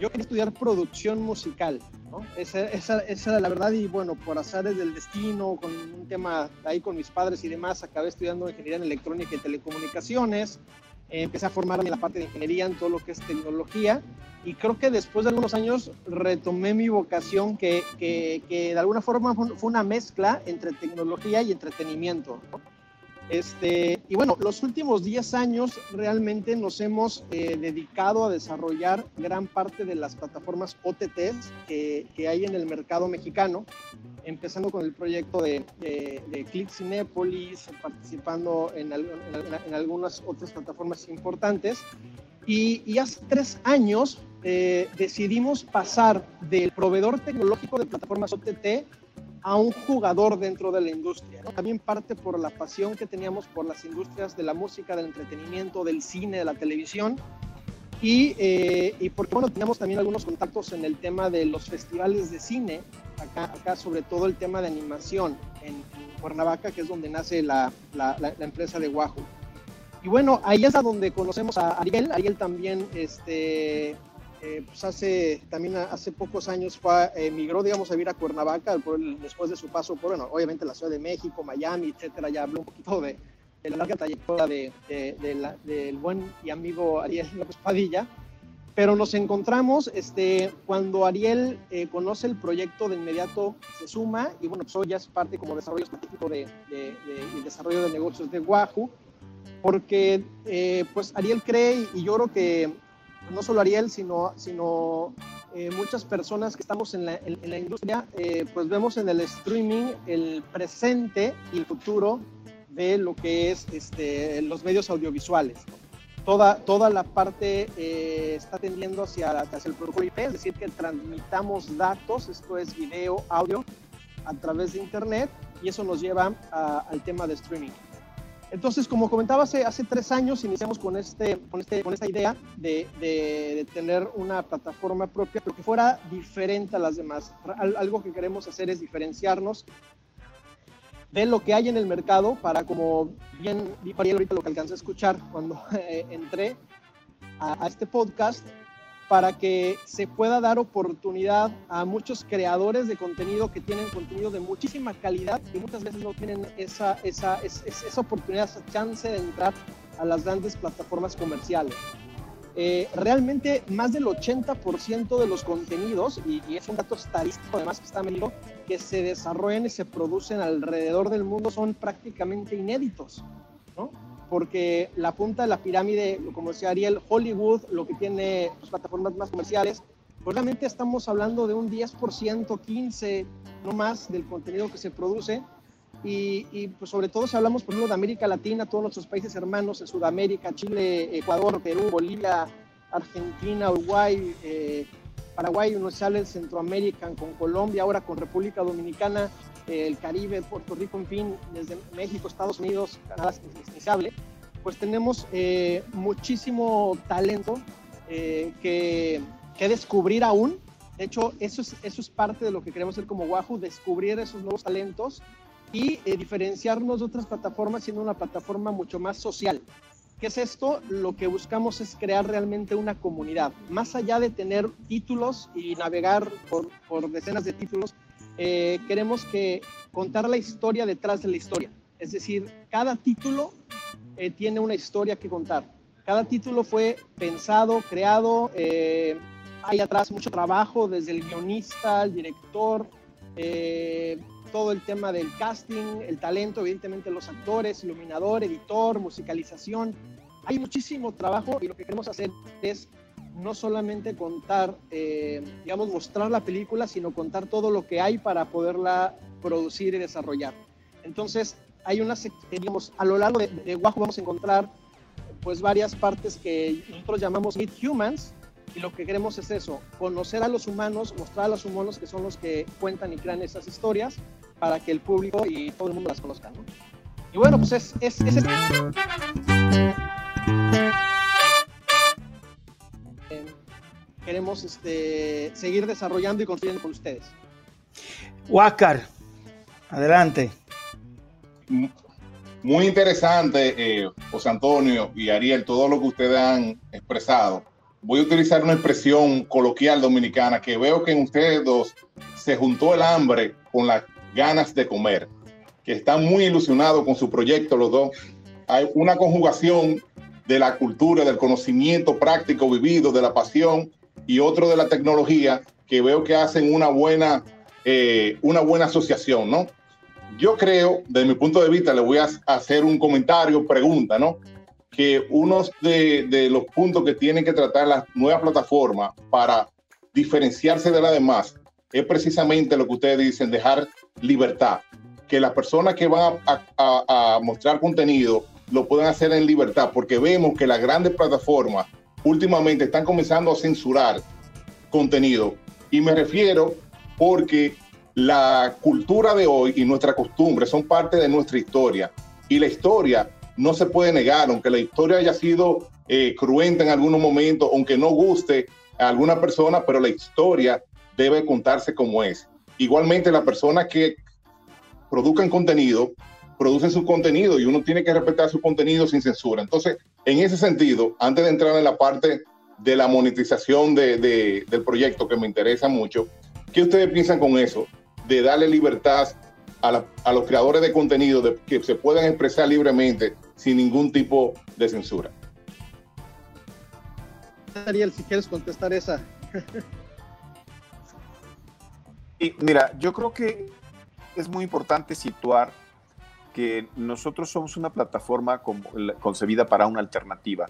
[0.01, 2.21] yo quería estudiar producción musical, ¿no?
[2.37, 6.49] Esa, esa, esa, era la verdad y bueno, por azares del destino, con un tema
[6.65, 10.61] ahí con mis padres y demás, acabé estudiando ingeniería en electrónica y telecomunicaciones,
[11.09, 14.03] eh, empecé a formarme en la parte de ingeniería, en todo lo que es tecnología
[14.45, 19.01] y creo que después de algunos años retomé mi vocación que, que, que de alguna
[19.01, 22.41] forma fue una mezcla entre tecnología y entretenimiento.
[22.53, 22.76] ¿no?
[23.29, 29.49] Este, y bueno, los últimos 10 años realmente nos hemos eh, dedicado a desarrollar gran
[29.49, 33.65] parte de las plataformas OTTs que, que, hay en el mercado mexicano,
[34.25, 41.09] empezando con el proyecto de, de, de Click Cinepolis, participando en, en, algunas otras plataformas
[41.09, 41.79] importantes.
[42.47, 48.87] Y, y hace tres años eh, decidimos pasar del proveedor tecnológico de plataformas OTT
[49.47, 51.41] a un jugador dentro de la industria.
[51.55, 55.85] También parte por la pasión que teníamos por las industrias de la música, del entretenimiento,
[55.85, 57.17] del cine, de la televisión.
[58.03, 62.33] Y, eh, y porque bueno, teníamos también algunos contactos en el tema de los festivales
[62.33, 62.81] de cine,
[63.21, 65.81] acá, acá sobre todo el tema de animación en,
[66.21, 69.23] Cuernavaca, que es donde nace la, la, la, empresa de Wahoo.
[70.03, 72.11] Y bueno, ahí es a donde conocemos a Ariel.
[72.11, 73.95] Ariel también este,
[74.47, 78.77] eh, pues hace también hace pocos años fue, emigró, digamos, a vivir a Cuernavaca
[79.21, 82.29] después de su paso por, bueno, obviamente la Ciudad de México, Miami, etcétera.
[82.29, 83.19] Ya habló un poquito de,
[83.65, 88.07] la larga trayectoria de, del buen y amigo Ariel López Padilla.
[88.77, 94.47] Pero nos encontramos este, cuando Ariel eh, conoce el proyecto, de inmediato se suma y
[94.47, 96.47] bueno, pues hoy ya es parte como desarrollo específico de,
[97.43, 98.91] desarrollo de negocios de Wahoo,
[99.61, 102.86] porque eh, pues Ariel cree y yo creo que
[103.31, 105.15] no solo Ariel, sino, sino
[105.55, 109.21] eh, muchas personas que estamos en la, en, la industria, eh, pues vemos en el
[109.23, 112.21] streaming el presente y el futuro
[112.69, 115.59] de lo que es este, los medios audiovisuales.
[116.25, 120.69] Toda, toda la parte eh, está tendiendo hacia, hacia el protocolo IP, es decir, que
[120.69, 123.65] transmitamos datos, esto es video, audio,
[124.25, 125.31] a través de Internet,
[125.63, 127.71] y eso nos lleva al tema de streaming.
[128.51, 133.67] Entonces, como comentaba, hace, tres años iniciamos con, este, con, este, con esta idea de,
[133.75, 137.35] tener una plataforma propia, pero que fuera diferente a las demás.
[137.77, 139.67] Algo que queremos hacer es diferenciarnos
[141.11, 144.75] de lo que hay en el mercado para, como bien vi ahorita lo que alcancé
[144.75, 146.57] a escuchar cuando eh, entré
[147.41, 148.47] a este podcast,
[149.09, 154.41] para que se pueda dar oportunidad a muchos creadores de contenido que tienen contenido de
[154.41, 159.55] muchísima calidad y muchas veces no tienen esa, esa, esa, oportunidad, esa chance de entrar
[159.99, 161.75] a las grandes plataformas comerciales.
[162.59, 167.79] Eh, realmente más del 80% de los contenidos, y, y, es un dato estadístico además
[167.79, 168.33] que está medido,
[168.67, 173.23] que se desarrollan y se producen alrededor del mundo son prácticamente inéditos.
[173.77, 173.91] ¿no?
[174.29, 179.15] Porque la punta de la pirámide, como decía Ariel, Hollywood, lo que tiene las plataformas
[179.17, 179.83] más comerciales,
[180.25, 183.27] pues realmente estamos hablando de un 10%, 15%,
[183.65, 185.43] no más del contenido que se produce.
[186.05, 189.35] Y, y pues sobre todo si hablamos, por ejemplo, de América Latina, todos nuestros países
[189.35, 192.47] hermanos en Sudamérica, Chile, Ecuador, Perú, Bolivia,
[192.91, 194.87] Argentina, Uruguay, eh,
[195.37, 199.31] Paraguay, uno sale Centroamérica con Colombia, ahora con República Dominicana,
[199.67, 203.35] eh, el Caribe, Puerto Rico, en fin, desde México, Estados Unidos, Canadá,
[203.77, 204.15] es
[204.63, 207.61] pues tenemos eh, muchísimo talento
[208.09, 209.21] que,
[209.57, 210.59] que, descubrir aún.
[210.97, 214.19] De hecho, eso es, eso es parte de lo que queremos hacer como Wahoo, descubrir
[214.19, 215.23] esos nuevos talentos
[215.73, 219.61] y diferenciarnos de otras plataformas siendo una plataforma mucho más social.
[220.21, 220.81] ¿Qué es esto?
[220.89, 223.53] Lo que buscamos es crear realmente una comunidad.
[223.69, 227.95] Más allá de tener títulos y navegar por, decenas de títulos,
[228.39, 229.61] eh, queremos que
[229.93, 231.71] contar la historia detrás de la historia.
[231.99, 233.53] Es decir, cada título
[234.17, 235.65] eh, tiene una historia que contar.
[236.07, 239.19] Cada título fue pensado, creado, eh,
[239.63, 242.87] hay atrás mucho trabajo desde el guionista, el director,
[244.53, 249.95] todo el tema del casting, el talento, evidentemente los actores, iluminador, editor, musicalización.
[250.45, 252.31] Hay muchísimo trabajo y lo que queremos hacer
[252.63, 252.89] es
[253.35, 258.47] no solamente contar, eh, digamos, mostrar la película, sino contar todo lo que hay para
[258.47, 260.55] poderla producir y desarrollar.
[261.03, 264.71] Entonces, hay unas, digamos, a lo largo de, de Wahoo vamos a encontrar
[265.43, 268.35] pues varias partes que nosotros llamamos Meet Humans,
[268.75, 272.07] y lo que queremos es eso, conocer a los humanos, mostrar a los humanos que
[272.07, 274.17] son los que cuentan y crean esas historias,
[274.59, 276.51] para que el público y todo el mundo las conozca.
[276.51, 276.65] ¿no?
[277.33, 278.45] Y bueno, pues es, es, es
[284.25, 287.25] queremos este, seguir desarrollando y construyendo con ustedes.
[288.49, 289.07] Huáscar,
[289.89, 290.51] adelante.
[292.63, 297.65] Muy interesante, eh, José Antonio y Ariel, todo lo que ustedes han expresado.
[298.03, 301.95] Voy a utilizar una expresión coloquial dominicana que veo que en ustedes dos
[302.37, 304.05] se juntó el hambre con la
[304.35, 305.29] ganas de comer,
[305.83, 308.11] que están muy ilusionados con su proyecto los dos.
[308.69, 310.03] Hay una conjugación
[310.47, 313.91] de la cultura, del conocimiento práctico vivido, de la pasión
[314.27, 317.43] y otro de la tecnología que veo que hacen una buena,
[317.85, 319.67] eh, una buena asociación, ¿no?
[320.39, 324.39] Yo creo, desde mi punto de vista, le voy a hacer un comentario, pregunta, ¿no?
[324.97, 329.69] Que uno de, los puntos que tienen que tratar las nuevas plataformas para
[330.15, 331.55] diferenciarse de las demás
[331.93, 333.89] es precisamente lo que ustedes dicen, dejar
[334.23, 334.81] libertad,
[335.29, 340.55] que las personas que van a, mostrar contenido lo puedan hacer en libertad, porque vemos
[340.59, 341.87] que las grandes plataformas
[342.25, 344.21] últimamente están comenzando a censurar
[344.91, 345.55] contenido.
[345.91, 346.75] Y me refiero
[347.17, 347.77] porque
[348.15, 352.11] la cultura de hoy y nuestra costumbre son parte de nuestra historia.
[352.49, 356.91] Y la historia no se puede negar, aunque la historia haya sido eh, cruenta en
[356.91, 358.67] algunos momentos, aunque no guste
[358.99, 360.83] a alguna persona, pero la historia
[361.17, 362.49] debe contarse como es.
[362.79, 364.17] Igualmente, las personas que
[365.11, 366.13] produzcan contenido,
[366.59, 369.63] producen su contenido y uno tiene que respetar su contenido sin censura.
[369.63, 372.43] Entonces, en ese sentido, antes de entrar en la parte
[372.79, 376.29] de la monetización de, del proyecto que me interesa mucho,
[376.73, 377.87] ¿qué ustedes piensan con eso?
[378.27, 379.29] De darle libertad
[379.83, 384.55] a, a los creadores de contenido de que se puedan expresar libremente sin ningún tipo
[384.77, 385.31] de censura.
[387.87, 389.21] Ariel, si quieres contestar esa.
[392.39, 393.73] Y mira, yo creo que
[394.37, 395.73] es muy importante situar
[396.53, 398.63] que nosotros somos una plataforma
[399.21, 400.67] concebida para una alternativa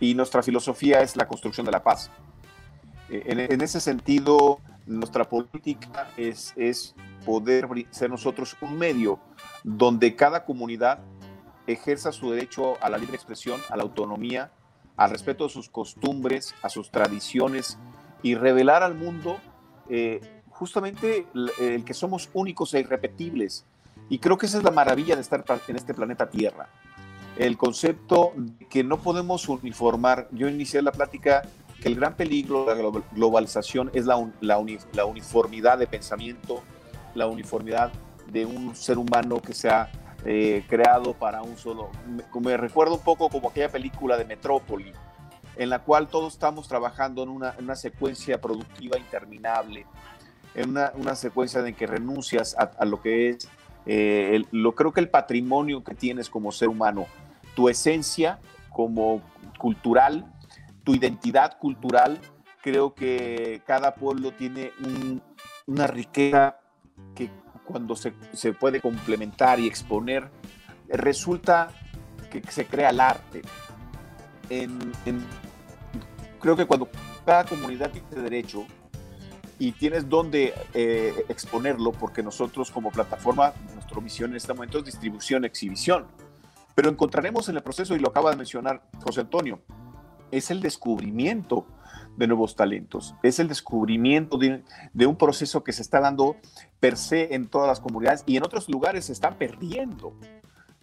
[0.00, 2.10] y nuestra filosofía es la construcción de la paz.
[3.08, 9.20] Eh, en, ese sentido, nuestra política es, es poder ser nosotros un medio
[9.64, 11.00] donde cada comunidad
[11.66, 14.50] ejerza su derecho a la libre expresión, a la autonomía,
[14.96, 17.78] al respeto de sus costumbres, a sus tradiciones
[18.22, 19.38] y revelar al mundo
[19.88, 20.20] eh,
[20.50, 23.64] justamente el que somos únicos e irrepetibles.
[24.08, 26.68] Y creo que esa es la maravilla de estar en este planeta Tierra.
[27.36, 28.32] El concepto
[28.68, 30.28] que no podemos uniformar.
[30.32, 31.42] Yo inicié la plática
[31.80, 36.62] que el gran peligro de la globalización es la, la, uniformidad de pensamiento,
[37.14, 37.90] la uniformidad
[38.30, 39.90] de un ser humano que se ha
[40.24, 41.90] eh, creado para un solo.
[42.40, 44.92] Me, recuerdo un poco como aquella película de Metrópoli,
[45.56, 49.84] en la cual todos estamos trabajando en una, en una secuencia productiva interminable,
[50.54, 53.48] en una, secuencia en que renuncias a, lo que es,
[53.86, 57.06] eh, lo creo que el patrimonio que tienes como ser humano,
[57.56, 58.38] tu esencia
[58.70, 59.22] como
[59.58, 60.24] cultural,
[60.84, 62.20] tu identidad cultural,
[62.62, 64.70] creo que cada pueblo tiene
[65.66, 66.58] una riqueza
[67.14, 67.28] que
[67.72, 70.30] cuando se, puede complementar y exponer,
[70.88, 71.70] resulta
[72.30, 73.42] que se crea el arte.
[76.40, 76.88] creo que cuando
[77.24, 78.66] cada comunidad tiene derecho,
[79.58, 84.84] y tienes dónde eh, exponerlo, porque nosotros como plataforma, nuestra misión en este momento es
[84.84, 86.06] distribución, exhibición.
[86.74, 89.60] Pero encontraremos en el proceso, y lo acaba de mencionar José Antonio,
[90.32, 91.66] es el descubrimiento
[92.16, 96.36] de nuevos talentos, es el descubrimiento de, un proceso que se está dando
[96.80, 100.14] per se en todas las comunidades y en otros lugares se están perdiendo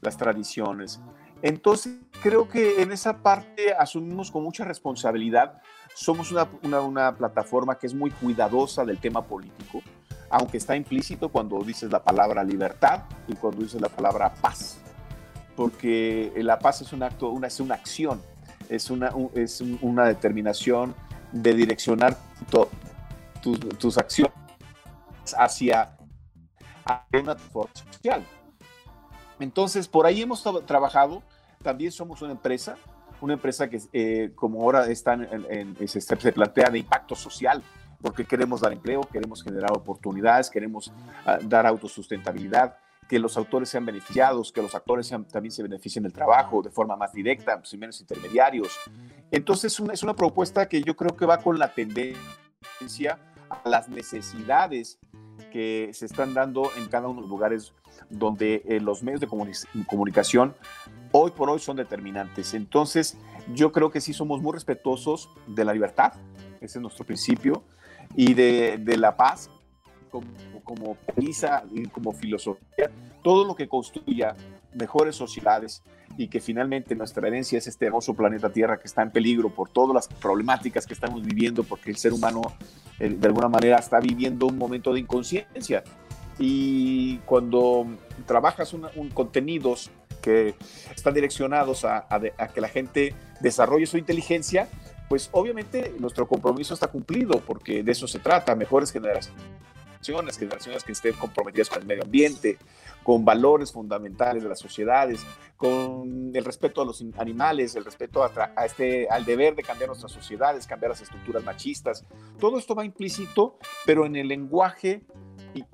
[0.02, 1.00] las tradiciones.
[1.42, 5.62] Entonces, creo que en esa parte asumimos con mucha responsabilidad.
[5.96, 9.82] Somos una, plataforma que es muy cuidadosa del tema político,
[10.30, 14.80] aunque está implícito cuando dices la palabra libertad y cuando dices la palabra paz,
[15.56, 18.22] porque la paz es un acto, una, es una acción,
[18.68, 20.94] es una, es una determinación
[21.32, 22.18] de direccionar
[23.80, 24.34] tus acciones
[25.38, 25.98] hacia
[27.14, 28.26] una transformación social.
[29.40, 31.24] Entonces, por ahí hemos trabajado.
[31.64, 32.78] También somos una empresa,
[33.22, 35.28] una empresa que, eh, como ahora están
[35.88, 37.62] se, se, plantea de impacto social,
[38.02, 40.92] porque queremos dar empleo, queremos generar oportunidades, queremos
[41.26, 42.78] ah, dar autosustentabilidad,
[43.10, 46.96] que los autores sean beneficiados, que los actores también se beneficien del trabajo de forma
[46.96, 48.80] más directa, sin menos intermediarios.
[49.32, 53.18] Entonces, es una propuesta que yo creo que va con la tendencia
[53.50, 55.00] a las necesidades
[55.52, 57.74] que se están dando en cada uno de los lugares
[58.12, 59.28] donde eh, los medios de
[59.88, 60.56] comunicación
[61.12, 62.54] hoy por hoy son determinantes.
[62.54, 63.18] Entonces,
[63.54, 66.14] yo creo que sí somos muy respetuosos de la libertad,
[66.62, 67.64] ese es nuestro principio,
[68.16, 69.50] y de, la paz
[70.10, 70.28] como,
[70.64, 72.90] como premisa y como filosofía,
[73.24, 74.36] todo lo que construya
[74.74, 75.84] mejores sociedades
[76.18, 79.70] y que finalmente nuestra herencia es este hermoso planeta Tierra que está en peligro por
[79.70, 82.42] todas las problemáticas que estamos viviendo, porque el ser humano
[83.00, 85.84] eh, de alguna manera está viviendo un momento de inconsciencia.
[86.38, 87.86] Y cuando
[88.26, 89.92] trabajas un, contenidos
[90.22, 90.56] que
[90.94, 92.08] están direccionados a,
[92.54, 94.68] que la gente desarrolle su inteligencia,
[95.10, 99.42] pues obviamente nuestro compromiso está cumplido, porque de eso se trata, mejores generaciones,
[100.02, 102.58] generaciones que estén comprometidas con el medio ambiente,
[103.04, 105.26] con valores fundamentales de las sociedades,
[105.58, 110.12] con el respeto a los animales, el respeto a, este, al deber de cambiar nuestras
[110.12, 112.06] sociedades, cambiar las estructuras machistas.
[112.40, 115.04] Todo esto va implícito, pero en el lenguaje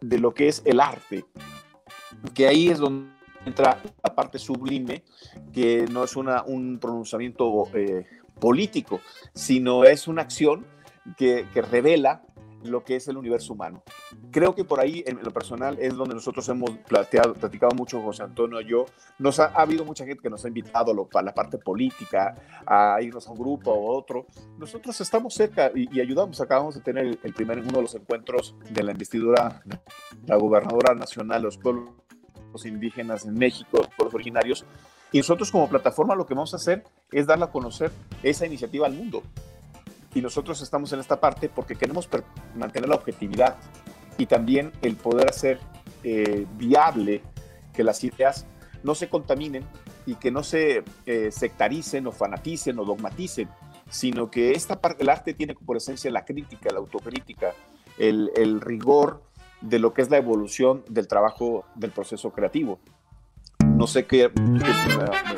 [0.01, 1.25] de lo que es el arte,
[2.33, 3.13] que ahí es donde
[3.45, 5.03] entra la parte sublime,
[5.53, 8.07] que no es una, un pronunciamiento eh,
[8.39, 9.01] político,
[9.33, 10.65] sino es una acción
[11.17, 12.23] que, que revela
[12.67, 13.83] lo que es el universo humano.
[14.31, 18.23] Creo que por ahí, en lo personal, es donde nosotros hemos platicado, platicado mucho, José
[18.23, 18.85] Antonio y yo.
[19.19, 23.27] Nos ha, habido mucha gente que nos ha invitado a, la parte política, a irnos
[23.27, 24.25] a un grupo o otro.
[24.57, 26.39] Nosotros estamos cerca y, ayudamos.
[26.41, 29.63] Acabamos de tener el, primer, uno de los encuentros de la investidura,
[30.25, 31.89] la gobernadora nacional de los pueblos
[32.65, 34.65] indígenas en México, los pueblos originarios.
[35.11, 37.91] Y nosotros como plataforma lo que vamos a hacer es darle a conocer
[38.23, 39.23] esa iniciativa al mundo
[40.15, 42.09] y nosotros estamos en esta parte porque queremos
[42.55, 43.57] mantener la objetividad
[44.17, 45.59] y también el poder hacer
[46.03, 47.21] eh, viable
[47.73, 48.47] que las ideas
[48.81, 49.65] no se contaminen
[50.05, 53.49] y que no se eh, sectaricen o fanaticen o dogmaticen,
[53.89, 57.53] sino que esta parte, el arte tiene por esencia la crítica, la autocrítica,
[57.97, 59.21] el, el rigor
[59.59, 62.79] de lo que es la evolución del trabajo del proceso creativo.
[63.59, 64.31] No sé qué,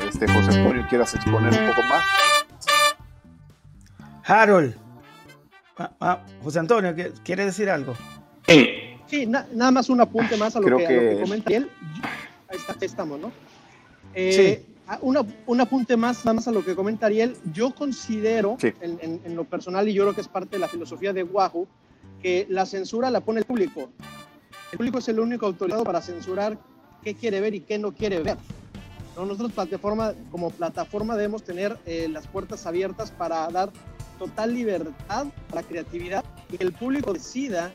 [0.08, 2.04] este, José Antonio quieras exponer un poco más.
[4.28, 4.74] Harold.
[5.78, 7.94] Ah, ah, José Antonio, ¿quiere decir algo?
[9.06, 11.70] Sí, nada más un apunte más a lo, que, comenta él.
[12.48, 13.32] Ahí, estamos, ¿no?
[14.12, 14.74] Eh, sí.
[14.86, 17.36] Ah, un apunte más, nada más a lo que comenta Ariel.
[17.52, 21.22] Yo considero, en, lo personal, y yo creo que es parte de la filosofía de
[21.22, 21.66] Wahoo,
[22.20, 23.90] que la censura la pone el público.
[24.72, 26.58] El público es el único autorizado para censurar
[27.02, 28.36] qué quiere ver y qué no quiere ver.
[29.16, 33.72] Nosotros plataforma, como plataforma debemos tener eh, las puertas abiertas para dar
[34.18, 37.72] total libertad para creatividad y que el público decida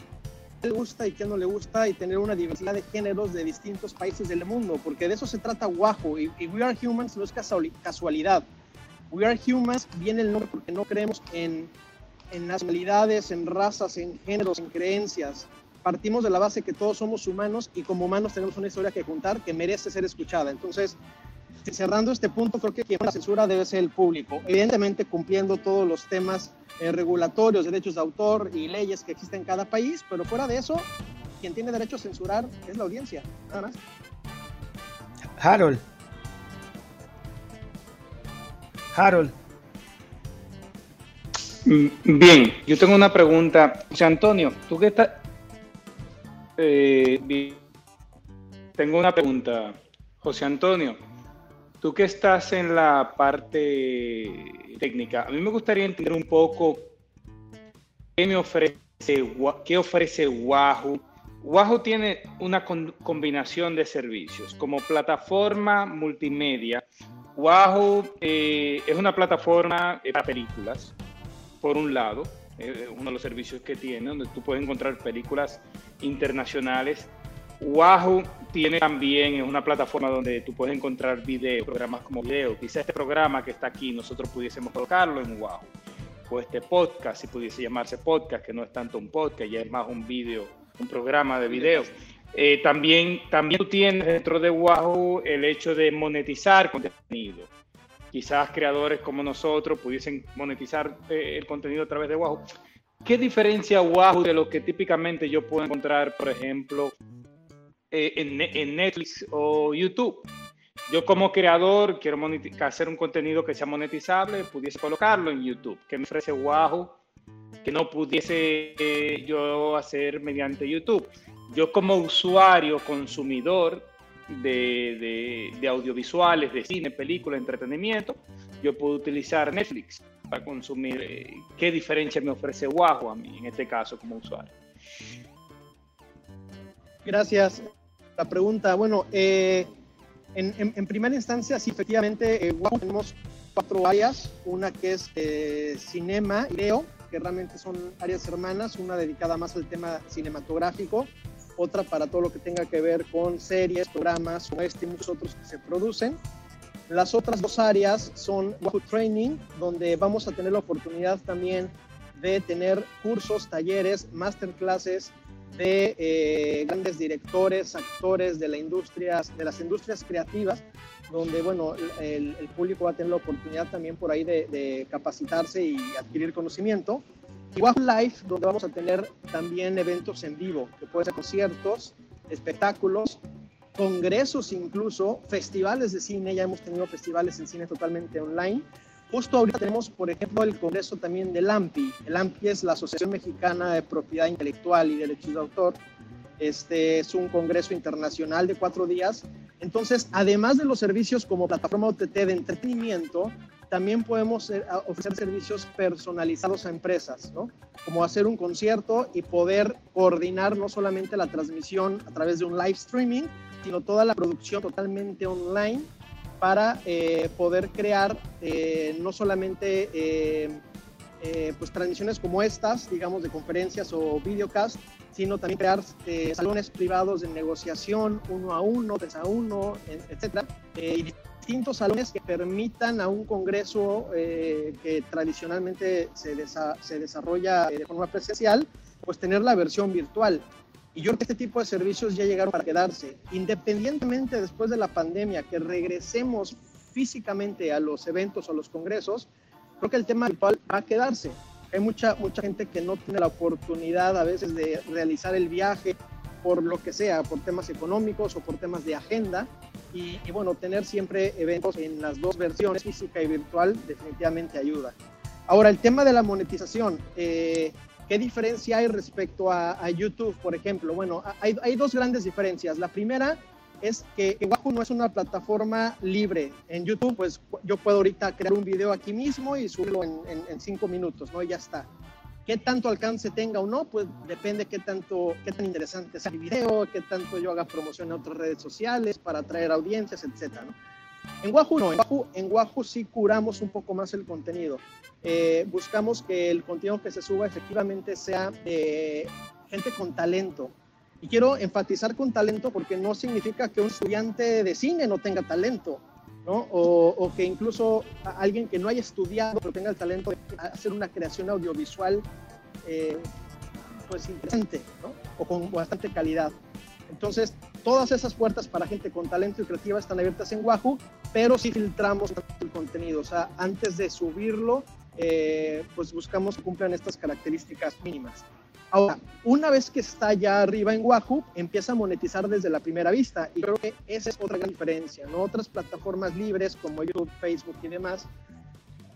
[0.62, 3.43] qué le gusta y qué no le gusta y tener una diversidad de géneros de
[3.43, 7.23] distintos países del mundo, porque de eso se trata Guajo y, We Are Humans no
[7.23, 7.34] es
[7.84, 8.43] casualidad.
[9.12, 11.69] We Are Humans viene el nombre porque no creemos en,
[12.32, 15.47] en nacionalidades, en razas, en géneros, en creencias.
[15.84, 19.03] Partimos de la base que todos somos humanos y como humanos tenemos una historia que
[19.03, 20.49] contar que merece ser escuchada.
[20.49, 20.97] Entonces,
[21.71, 25.88] cerrando este punto, creo que quien la censura debe ser el público, evidentemente cumpliendo todos
[25.88, 30.26] los temas eh, regulatorios, derechos de autor y leyes que existen en cada país, pero
[30.26, 30.76] fuera de eso,
[31.39, 33.76] quien tiene derecho a censurar es la audiencia, nada más.
[35.39, 35.80] Harold.
[38.95, 39.32] Harold.
[41.66, 41.88] Mm,
[42.20, 43.86] bien, yo tengo una pregunta.
[43.89, 45.09] José Antonio, tú qué estás...
[46.57, 47.55] Eh,
[48.76, 49.74] tengo una pregunta.
[50.20, 50.95] José Antonio,
[51.84, 56.79] Tú que estás en la parte técnica, a mí me gustaría entender un poco
[58.15, 58.77] qué me ofrece,
[59.65, 60.97] qué ofrece Wahoo.
[61.43, 66.86] Wahoo tiene una combinación de servicios como plataforma multimedia.
[67.36, 70.95] Wahoo eh, es una plataforma para películas,
[71.59, 72.23] por un lado,
[72.95, 75.59] uno de los servicios que tiene, donde tú puedes encontrar películas
[75.99, 77.09] internacionales.
[77.66, 82.57] Wahoo tiene también una plataforma donde tú puedes encontrar videos, programas como video.
[82.59, 85.68] Quizá este programa que está aquí nosotros pudiésemos colocarlo en Wahoo.
[86.30, 89.70] O este podcast, si pudiese llamarse podcast, que no es tanto un podcast, ya es
[89.70, 90.47] más un video,
[90.80, 91.84] un programa de video.
[92.34, 97.45] Eh, también, también tú tienes dentro de Wahoo el hecho de monetizar contenido.
[98.11, 102.41] Quizás creadores como nosotros pudiesen monetizar eh, el contenido a través de Wahoo.
[103.05, 106.93] ¿Qué diferencia Wahoo de lo que típicamente yo puedo encontrar, por ejemplo,
[107.93, 110.21] eh, en, Netflix o YouTube?
[110.91, 112.19] Yo como creador quiero
[112.59, 115.79] hacer un contenido que sea monetizable, pudiese colocarlo en YouTube.
[115.87, 116.91] ¿Qué me ofrece Wahoo
[117.63, 118.75] que no pudiese
[119.25, 121.07] yo hacer mediante YouTube?
[121.53, 123.85] yo como usuario, consumidor
[124.27, 128.15] de, audiovisuales, de cine, película, entretenimiento,
[128.61, 131.01] yo puedo utilizar Netflix para consumir.
[131.01, 134.51] Eh, ¿Qué diferencia me ofrece Wahoo a mí, en este caso, como usuario?
[137.05, 137.61] Gracias.
[138.18, 139.66] La pregunta, bueno, eh,
[140.36, 143.14] en, primera instancia, sí, efectivamente, eh, Wahoo tenemos
[143.53, 144.32] cuatro áreas.
[144.45, 145.09] Una que es
[145.80, 151.07] cinema y video, que realmente son áreas hermanas, una dedicada más al tema cinematográfico,
[151.57, 155.09] otra para todo lo que tenga que ver con series, programas o este y muchos
[155.09, 156.18] otros que se producen.
[156.89, 161.70] Las otras dos áreas son Wahoo Training, donde vamos a tener la oportunidad también
[162.22, 165.11] de tener cursos, talleres, masterclasses
[165.58, 170.64] de eh, grandes directores, actores de, la industria, de las industrias creativas,
[171.12, 175.64] donde bueno, el, público va a tener la oportunidad también por ahí de, de capacitarse
[175.64, 177.04] y adquirir conocimiento.
[177.56, 181.93] Igual Live, donde vamos a tener también eventos en vivo, que pueden ser conciertos,
[182.30, 183.20] espectáculos,
[183.76, 188.62] congresos incluso, festivales de cine, ya hemos tenido festivales en cine totalmente online.
[189.14, 191.93] Justo ahorita tenemos, por ejemplo, el congreso también del AMPI.
[192.07, 195.76] El AMPI es la Asociación Mexicana de Propiedad Intelectual y Derechos de Autor.
[196.39, 199.22] Este es un congreso internacional de cuatro días.
[199.59, 203.32] Entonces, además de los servicios como plataforma OTT de entretenimiento,
[203.70, 207.51] también podemos eh, ofrecer servicios personalizados a empresas, ¿no?
[207.86, 212.57] Como hacer un concierto y poder coordinar no solamente la transmisión a través de un
[212.57, 213.26] live streaming,
[213.64, 215.84] sino toda la producción totalmente online
[216.43, 220.59] para eh, poder crear eh, no solamente
[221.57, 224.75] pues transmisiones como estas, digamos, de conferencias o videocast,
[225.13, 225.79] sino también crear
[226.33, 230.45] salones privados de negociación uno a uno, tres a uno, etcétera,
[231.43, 236.35] distintos salones que permitan a un congreso eh, que tradicionalmente se,
[236.81, 238.65] se desarrolla eh, de forma presencial,
[239.01, 240.41] pues tener la versión virtual.
[240.95, 243.17] Y yo creo que este tipo de servicios ya llegaron para quedarse.
[243.31, 246.55] Independientemente después de la pandemia que regresemos
[246.91, 249.27] físicamente a los eventos o los congresos,
[249.79, 251.31] creo que el tema virtual va a quedarse.
[251.71, 255.95] Hay mucha, mucha gente que no tiene la oportunidad a veces de realizar el viaje
[256.43, 259.47] por lo que sea, por temas económicos o por temas de agenda,
[259.93, 264.93] y, bueno, tener siempre eventos en las dos versiones, física y virtual, definitivamente ayuda.
[265.45, 267.71] Ahora, el tema de la monetización, eh,
[268.14, 270.93] ¿qué diferencia hay respecto a, YouTube, por ejemplo?
[270.93, 272.78] Bueno, hay, hay, dos grandes diferencias.
[272.78, 273.39] La primera
[273.82, 276.53] es que Wahoo no es una plataforma libre.
[276.68, 280.43] En YouTube, pues yo puedo ahorita crear un video aquí mismo y subirlo en, en,
[280.47, 281.41] en cinco minutos, ¿no?
[281.41, 281.88] Y ya está.
[282.45, 283.86] ¿Qué tanto alcance tenga o no?
[283.86, 288.09] Pues depende qué tanto, qué tan interesante sea el video, qué tanto yo haga promoción
[288.09, 290.68] en otras redes sociales para atraer audiencias, etcétera.
[291.41, 291.93] En Wahoo no,
[292.34, 294.78] en Wahoo, sí curamos un poco más el contenido.
[295.24, 299.28] Eh, buscamos que el contenido que se suba efectivamente sea de
[299.69, 300.69] gente con talento.
[301.21, 305.41] Y quiero enfatizar con talento porque no significa que un estudiante de cine no tenga
[305.41, 305.99] talento.
[306.45, 306.67] ¿no?
[306.71, 310.91] O, o, que incluso alguien que no haya estudiado pero tenga el talento de hacer
[310.91, 312.21] una creación audiovisual
[312.86, 313.17] eh,
[314.09, 315.13] pues interesante ¿no?
[315.38, 316.51] o con bastante calidad.
[317.09, 317.53] Entonces,
[317.84, 320.97] todas esas puertas para gente con talento y creativa están abiertas en Wahoo,
[321.32, 323.21] pero sí filtramos el contenido.
[323.21, 324.84] O sea, antes de subirlo,
[325.18, 328.43] eh, pues buscamos que cumplan estas características mínimas.
[328.91, 333.09] Ahora, una vez que está ya arriba en Wahoo, empieza a monetizar desde la primera
[333.09, 333.49] vista.
[333.55, 335.41] Y creo que esa es otra gran diferencia, ¿no?
[335.41, 338.28] Otras plataformas libres como YouTube, Facebook y demás,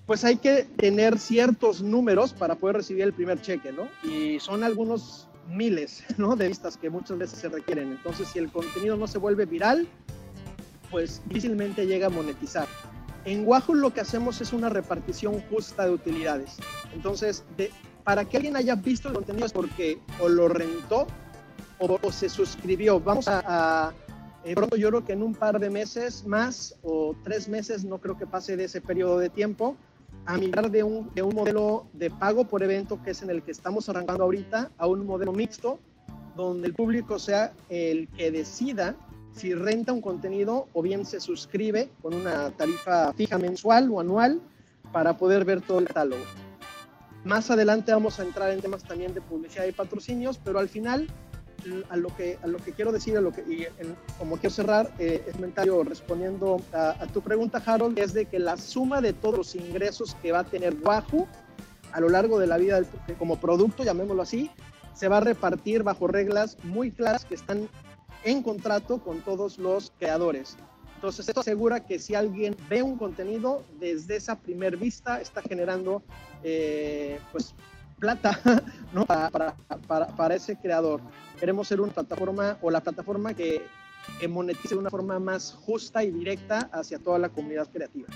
[0.07, 3.87] pues hay que tener ciertos números para poder recibir el primer cheque, ¿no?
[4.03, 6.35] Y son algunos miles, ¿no?
[6.35, 7.91] De vistas que muchas veces se requieren.
[7.91, 9.87] Entonces, si el contenido no se vuelve viral,
[10.89, 12.67] pues difícilmente llega a monetizar.
[13.27, 16.55] En Wahoo lo que hacemos es una repartición justa de utilidades.
[16.93, 17.71] Entonces, de,
[18.05, 21.07] para que alguien haya visto el contenido es porque o lo rentó
[21.77, 23.01] o, se suscribió.
[23.01, 23.93] Vamos a,
[24.45, 27.99] Eh, pronto yo creo que en un par de meses más o tres meses, no
[27.99, 29.75] creo que pase de ese periodo de tiempo,
[30.25, 33.43] a migrar de un, de un modelo de pago por evento, que es en el
[33.43, 35.79] que estamos arrancando ahorita, a un modelo mixto,
[36.37, 38.95] donde el público sea el que decida
[39.37, 44.41] si renta un contenido o bien se suscribe con una tarifa fija mensual o anual
[44.91, 46.23] para poder ver todo el catálogo.
[47.23, 51.07] Más adelante vamos a entrar en temas también de publicidad y patrocinios, pero al final
[51.89, 53.67] a lo que, a lo que quiero decir, a lo que, y
[54.17, 58.57] como quiero cerrar eh, el comentario respondiendo a, tu pregunta, Harold, es de que la
[58.57, 61.27] suma de todos los ingresos que va a tener Wahoo
[61.91, 62.81] a lo largo de la vida
[63.17, 64.49] como producto, llamémoslo así,
[64.93, 67.67] se va a repartir bajo reglas muy claras que están
[68.27, 70.57] en contrato con todos los creadores.
[70.95, 76.01] Entonces, esto asegura que si alguien ve un contenido, desde esa primer vista está generando
[76.43, 77.55] eh, pues
[77.99, 78.39] plata
[78.93, 79.05] ¿no?
[79.05, 79.55] para,
[79.87, 81.01] para, ese creador.
[81.39, 83.61] Queremos ser una plataforma o la plataforma que,
[84.27, 88.07] monetice de una forma más justa y directa hacia toda la comunidad creativa.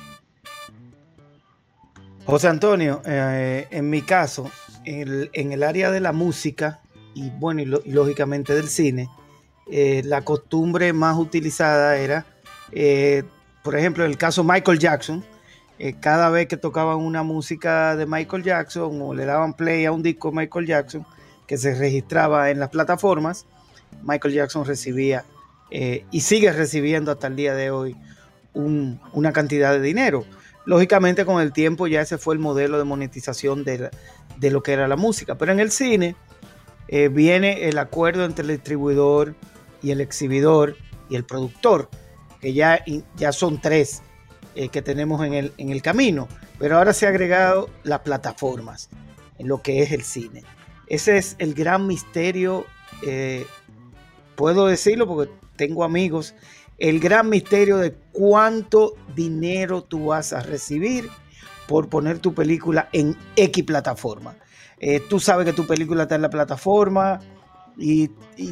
[2.26, 4.50] José Antonio, eh, en mi caso,
[4.84, 6.82] en el área de la música
[7.14, 9.10] y bueno, y, lógicamente del cine,
[9.70, 12.26] eh, la costumbre más utilizada era,
[12.72, 13.24] eh,
[13.64, 15.24] por ejemplo, el caso Michael Jackson,
[15.78, 19.92] eh, cada vez que tocaban una música de Michael Jackson o le daban play a
[19.92, 21.06] un disco de Michael Jackson
[21.48, 23.46] que se registraba en las plataformas,
[24.04, 25.26] Michael Jackson recibía
[25.70, 27.96] y sigue recibiendo hasta el día de hoy
[28.54, 30.26] una cantidad de dinero.
[30.66, 33.90] Lógicamente con el tiempo ya ese fue el modelo de monetización de,
[34.50, 36.16] lo que era la música, pero en el cine
[37.12, 39.36] viene el acuerdo entre el distribuidor
[39.82, 40.78] y el exhibidor
[41.10, 41.90] y el productor,
[42.40, 42.84] que ya,
[43.16, 44.02] ya son tres
[44.56, 46.28] eh, que tenemos en el, en el camino,
[46.60, 48.90] pero ahora se ha agregado las plataformas
[49.38, 50.44] en lo que es el cine.
[50.88, 52.66] Ese es el gran misterio,
[53.06, 53.46] eh,
[54.36, 56.36] puedo decirlo porque tengo amigos,
[56.78, 61.10] el gran misterio de cuánto dinero tú vas a recibir
[61.68, 64.36] por poner tu película en X plataforma.
[64.80, 67.20] Eh, tú sabes que tu película está en la plataforma,
[67.78, 68.10] y,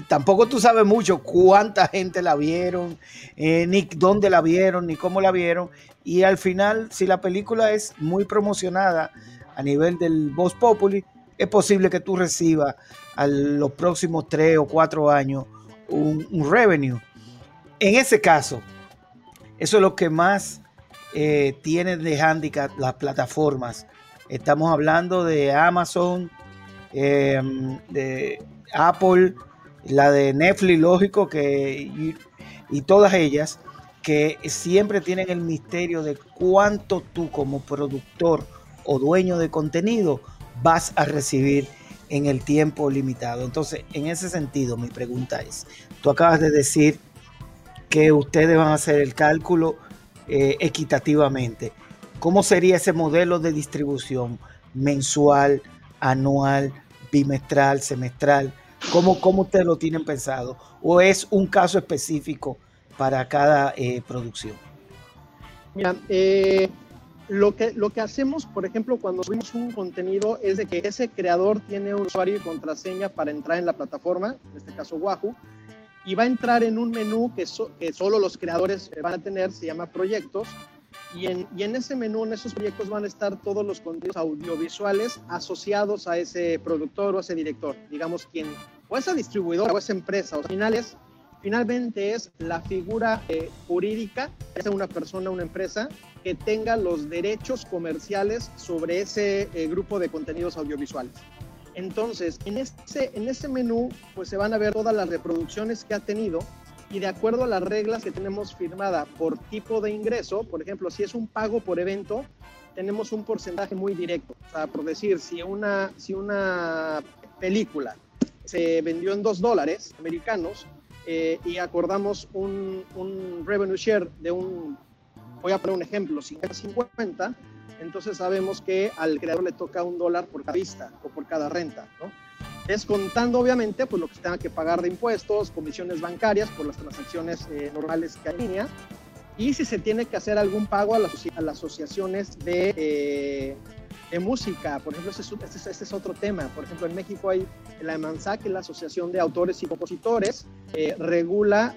[0.07, 2.97] tampoco tú sabes mucho cuánta gente la vieron,
[3.35, 5.69] eh, ni dónde la vieron, ni cómo la vieron.
[6.03, 9.11] Y al final, si la película es muy promocionada
[9.55, 11.03] a nivel del Voz Populi,
[11.37, 12.75] es posible que tú recibas
[13.15, 15.45] a los próximos tres o cuatro años
[15.87, 16.99] un, revenue.
[17.79, 18.61] En ese caso,
[19.57, 20.61] eso es lo que más
[21.13, 23.87] eh, tiene de handicap las plataformas.
[24.27, 26.29] Estamos hablando de Amazon,
[26.93, 27.41] eh,
[27.89, 28.43] de
[28.73, 29.35] Apple,
[29.85, 32.15] la de Netflix, lógico, que,
[32.69, 33.59] y, todas ellas,
[34.03, 38.45] que siempre tienen el misterio de cuánto tú como productor
[38.85, 40.21] o dueño de contenido
[40.63, 41.67] vas a recibir
[42.09, 43.43] en el tiempo limitado.
[43.43, 45.67] Entonces, en ese sentido, mi pregunta es,
[46.01, 46.99] tú acabas de decir
[47.89, 49.77] que ustedes van a hacer el cálculo
[50.27, 51.71] eh, equitativamente.
[52.19, 54.39] ¿Cómo sería ese modelo de distribución
[54.73, 55.61] mensual,
[55.99, 56.73] anual,
[57.11, 58.53] bimestral, semestral?
[58.91, 60.57] ¿Cómo, ¿Cómo ustedes lo tienen pensado?
[60.81, 62.57] ¿O es un caso específico
[62.97, 64.55] para cada eh, producción?
[65.75, 66.69] Mira, eh,
[67.27, 71.09] lo, que, lo que hacemos, por ejemplo, cuando subimos un contenido es de que ese
[71.09, 75.35] creador tiene un usuario y contraseña para entrar en la plataforma, en este caso Wahoo,
[76.05, 77.45] y va a entrar en un menú que,
[77.79, 80.47] que solo los creadores van a tener, se llama proyectos,
[81.13, 84.17] y en, y en, ese menú, en esos proyectos van a estar todos los contenidos
[84.17, 88.47] audiovisuales asociados a ese productor o a ese director, digamos quien,
[88.87, 90.37] o esa distribuidora o esa empresa.
[90.37, 90.97] O finales,
[91.41, 95.89] finalmente es la figura eh, jurídica, es una persona, una empresa,
[96.23, 101.13] que tenga los derechos comerciales sobre ese eh, grupo de contenidos audiovisuales.
[101.75, 105.93] Entonces, en ese, en ese menú, pues se van a ver todas las reproducciones que
[105.93, 106.39] ha tenido
[106.91, 110.89] y de acuerdo a las reglas que tenemos firmada por tipo de ingreso, por ejemplo,
[110.89, 112.25] si es un pago por evento,
[112.73, 114.35] tenemos un porcentaje muy directo.
[114.47, 117.01] O sea, por decir, si una, si una
[117.39, 117.95] película
[118.45, 120.65] se vendió en dos dólares americanos
[121.05, 124.77] eh, y acordamos un, un, revenue share de un,
[125.41, 127.35] voy a poner un ejemplo, 50-50,
[127.81, 131.49] entonces sabemos que al creador le toca un dólar por cada vista o por cada
[131.49, 132.11] renta, ¿no?
[132.69, 136.77] Descontando obviamente pues lo que se tenga que pagar de impuestos, comisiones bancarias por las
[136.77, 138.67] transacciones eh, normales que hay en línea
[139.39, 143.55] y si se tiene que hacer algún pago a las, a las asociaciones de, eh,
[144.11, 146.47] de, música, por ejemplo, ese es, este, es otro tema.
[146.53, 147.47] Por ejemplo, en México hay
[147.81, 151.73] la EMANSAC, que es la Asociación de Autores y Compositores, eh, regula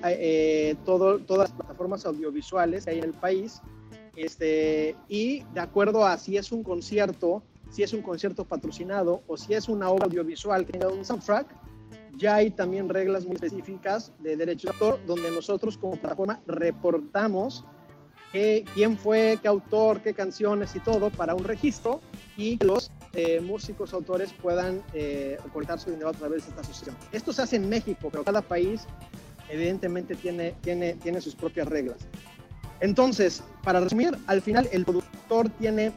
[0.84, 3.62] todo, todas las plataformas audiovisuales que hay en el país
[4.16, 9.36] este, y de acuerdo a si es un concierto si es un concierto patrocinado o
[9.36, 11.46] si es una obra audiovisual que tenga un soundtrack,
[12.16, 17.64] ya hay también reglas muy específicas de derecho de autor donde nosotros como plataforma reportamos
[18.74, 22.00] quién fue, qué autor, qué canciones y todo para un registro
[22.36, 25.38] y los eh, músicos, autores puedan eh,
[25.76, 26.96] su dinero a través de esta asociación.
[27.12, 28.86] Esto se hace en México, pero cada país
[29.50, 31.98] evidentemente tiene, tiene, tiene sus propias reglas.
[32.80, 35.92] Entonces, para resumir, al final el productor tiene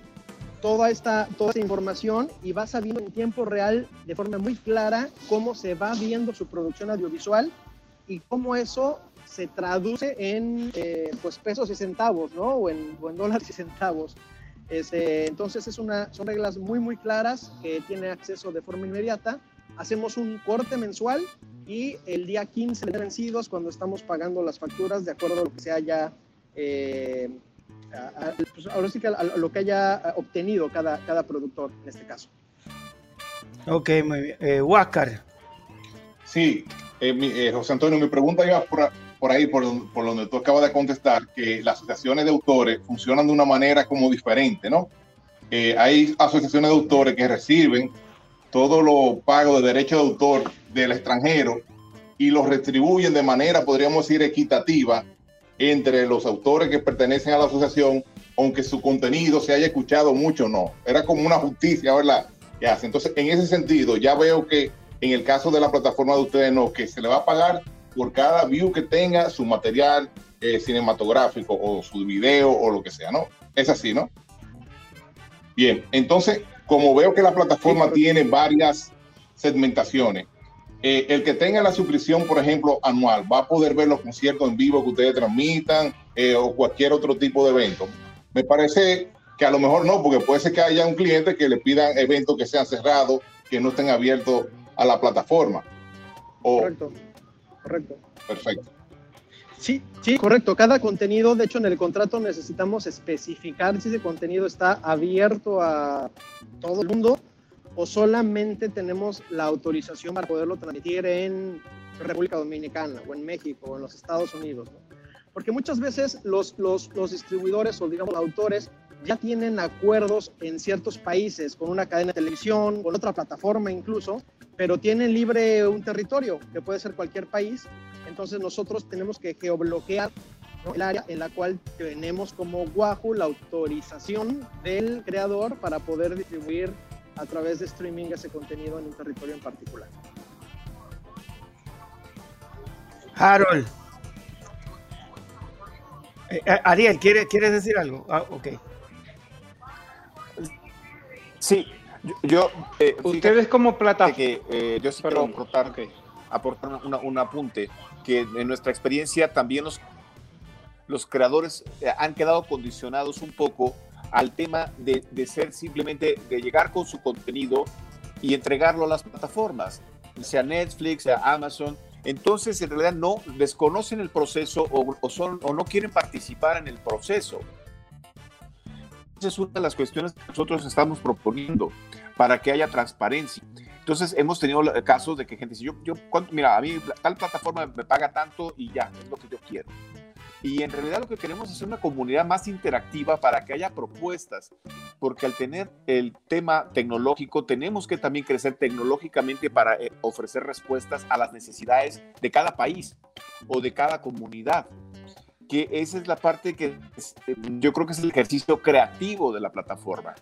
[0.61, 5.09] toda esta, toda esta información y va sabiendo en tiempo real, de forma muy clara,
[5.29, 7.51] cómo se va viendo su producción audiovisual
[8.07, 12.55] y cómo eso se traduce en eh, pues pesos y centavos, ¿no?
[12.55, 14.15] O en, dólares y centavos.
[14.69, 19.39] Este, entonces es una, son reglas muy, muy claras que tiene acceso de forma inmediata.
[19.77, 21.21] Hacemos un corte mensual
[21.67, 25.53] y el día 15 de vencidos cuando estamos pagando las facturas de acuerdo a lo
[25.53, 26.13] que se haya,
[26.55, 27.29] eh,
[28.53, 32.29] pues ahora sí que a, lo que haya obtenido cada, cada productor en este caso.
[33.67, 34.37] Ok, muy bien.
[34.39, 35.23] Eh, Huáscar.
[36.25, 36.65] Sí,
[36.99, 40.71] eh, José Antonio, mi pregunta iba por, por ahí, por, por, donde tú acabas de
[40.71, 44.89] contestar, que las asociaciones de autores funcionan de una manera como diferente, ¿no?
[45.51, 47.91] Eh, hay asociaciones de autores que reciben
[48.51, 51.61] todo lo pago de derecho de autor del extranjero
[52.17, 55.03] y los retribuyen de manera, podríamos decir, equitativa
[55.57, 58.03] entre los autores que pertenecen a la asociación,
[58.37, 60.73] aunque su contenido se haya escuchado mucho no.
[60.85, 62.27] Era como una justicia, ¿verdad?
[62.59, 62.85] Que hace.
[62.85, 66.51] Entonces, en ese sentido, ya veo que en el caso de la plataforma de ustedes,
[66.51, 67.61] no, que se le va a pagar
[67.95, 70.09] por cada view que tenga su material
[70.41, 73.27] eh, cinematográfico o su video o lo que sea, ¿no?
[73.55, 74.09] Es así, ¿no?
[75.55, 78.91] Bien, entonces, como veo que la plataforma tiene varias
[79.35, 80.27] segmentaciones,
[80.81, 84.47] eh, el que tenga la suscripción, por ejemplo, anual, va a poder ver los conciertos
[84.49, 87.87] en vivo que ustedes transmitan eh, o cualquier otro tipo de evento.
[88.33, 91.49] Me parece que a lo mejor no, porque puede ser que haya un cliente que
[91.49, 94.45] le pidan eventos que sean cerrados, que no estén abiertos
[94.75, 95.63] a la plataforma.
[96.41, 96.91] Correcto
[97.65, 97.97] correcto.
[98.27, 98.71] Perfecto.
[99.57, 100.55] Sí, sí, correcto.
[100.55, 106.11] Cada contenido, de hecho, en el contrato necesitamos especificar si ese contenido está abierto a
[106.61, 107.19] todo el mundo
[107.75, 111.61] o solamente tenemos la autorización para poderlo transmitir en
[111.99, 114.69] República Dominicana o en México o en los Estados Unidos.
[115.33, 118.71] Porque muchas veces los, los, los distribuidores o, digamos, autores
[119.03, 124.21] ya tienen acuerdos en ciertos países con una cadena de televisión, con otra plataforma incluso,
[124.55, 127.67] pero tienen libre un territorio, que puede ser cualquier país.
[128.07, 130.11] Entonces nosotros tenemos que geobloquear
[130.73, 136.73] el área en la cual tenemos como Wahoo la autorización del creador para poder distribuir
[137.17, 139.89] a través de streaming ese contenido en un territorio en particular.
[143.15, 143.67] Harold.
[146.29, 148.05] Eh, eh, Ariel, ¿quieres, ¿quieres decir algo?
[148.09, 148.47] Ah, ok.
[151.39, 151.67] Sí,
[152.23, 154.15] yo, eh, ustedes como plataforma.
[154.15, 155.73] Que, eh, yo sí quiero aportar,
[156.29, 157.69] aportar un apunte
[158.03, 159.79] que en nuestra experiencia también los,
[160.87, 161.63] los creadores
[161.97, 163.75] han quedado condicionados un poco
[164.11, 167.65] al tema de, de, ser simplemente de llegar con su contenido
[168.21, 169.81] y entregarlo a las plataformas,
[170.21, 171.77] sea Netflix, sea Amazon.
[172.03, 176.67] Entonces, en realidad no desconocen el proceso o, o, son, o no quieren participar en
[176.67, 177.39] el proceso
[179.27, 181.71] es una de las cuestiones que nosotros estamos proponiendo
[182.17, 183.43] para que haya transparencia.
[183.79, 185.93] Entonces hemos tenido casos de que gente dice, yo, yo
[186.31, 189.69] mira, a mí tal plataforma me paga tanto y ya, es lo que yo quiero.
[190.41, 194.53] Y en realidad lo que queremos es una comunidad más interactiva para que haya propuestas,
[194.99, 201.05] porque al tener el tema tecnológico tenemos que también crecer tecnológicamente para eh, ofrecer respuestas
[201.09, 202.95] a las necesidades de cada país
[203.47, 204.67] o de cada comunidad
[205.47, 206.77] que esa es la parte que
[207.27, 210.15] eh, yo creo que es el ejercicio creativo de la plataforma.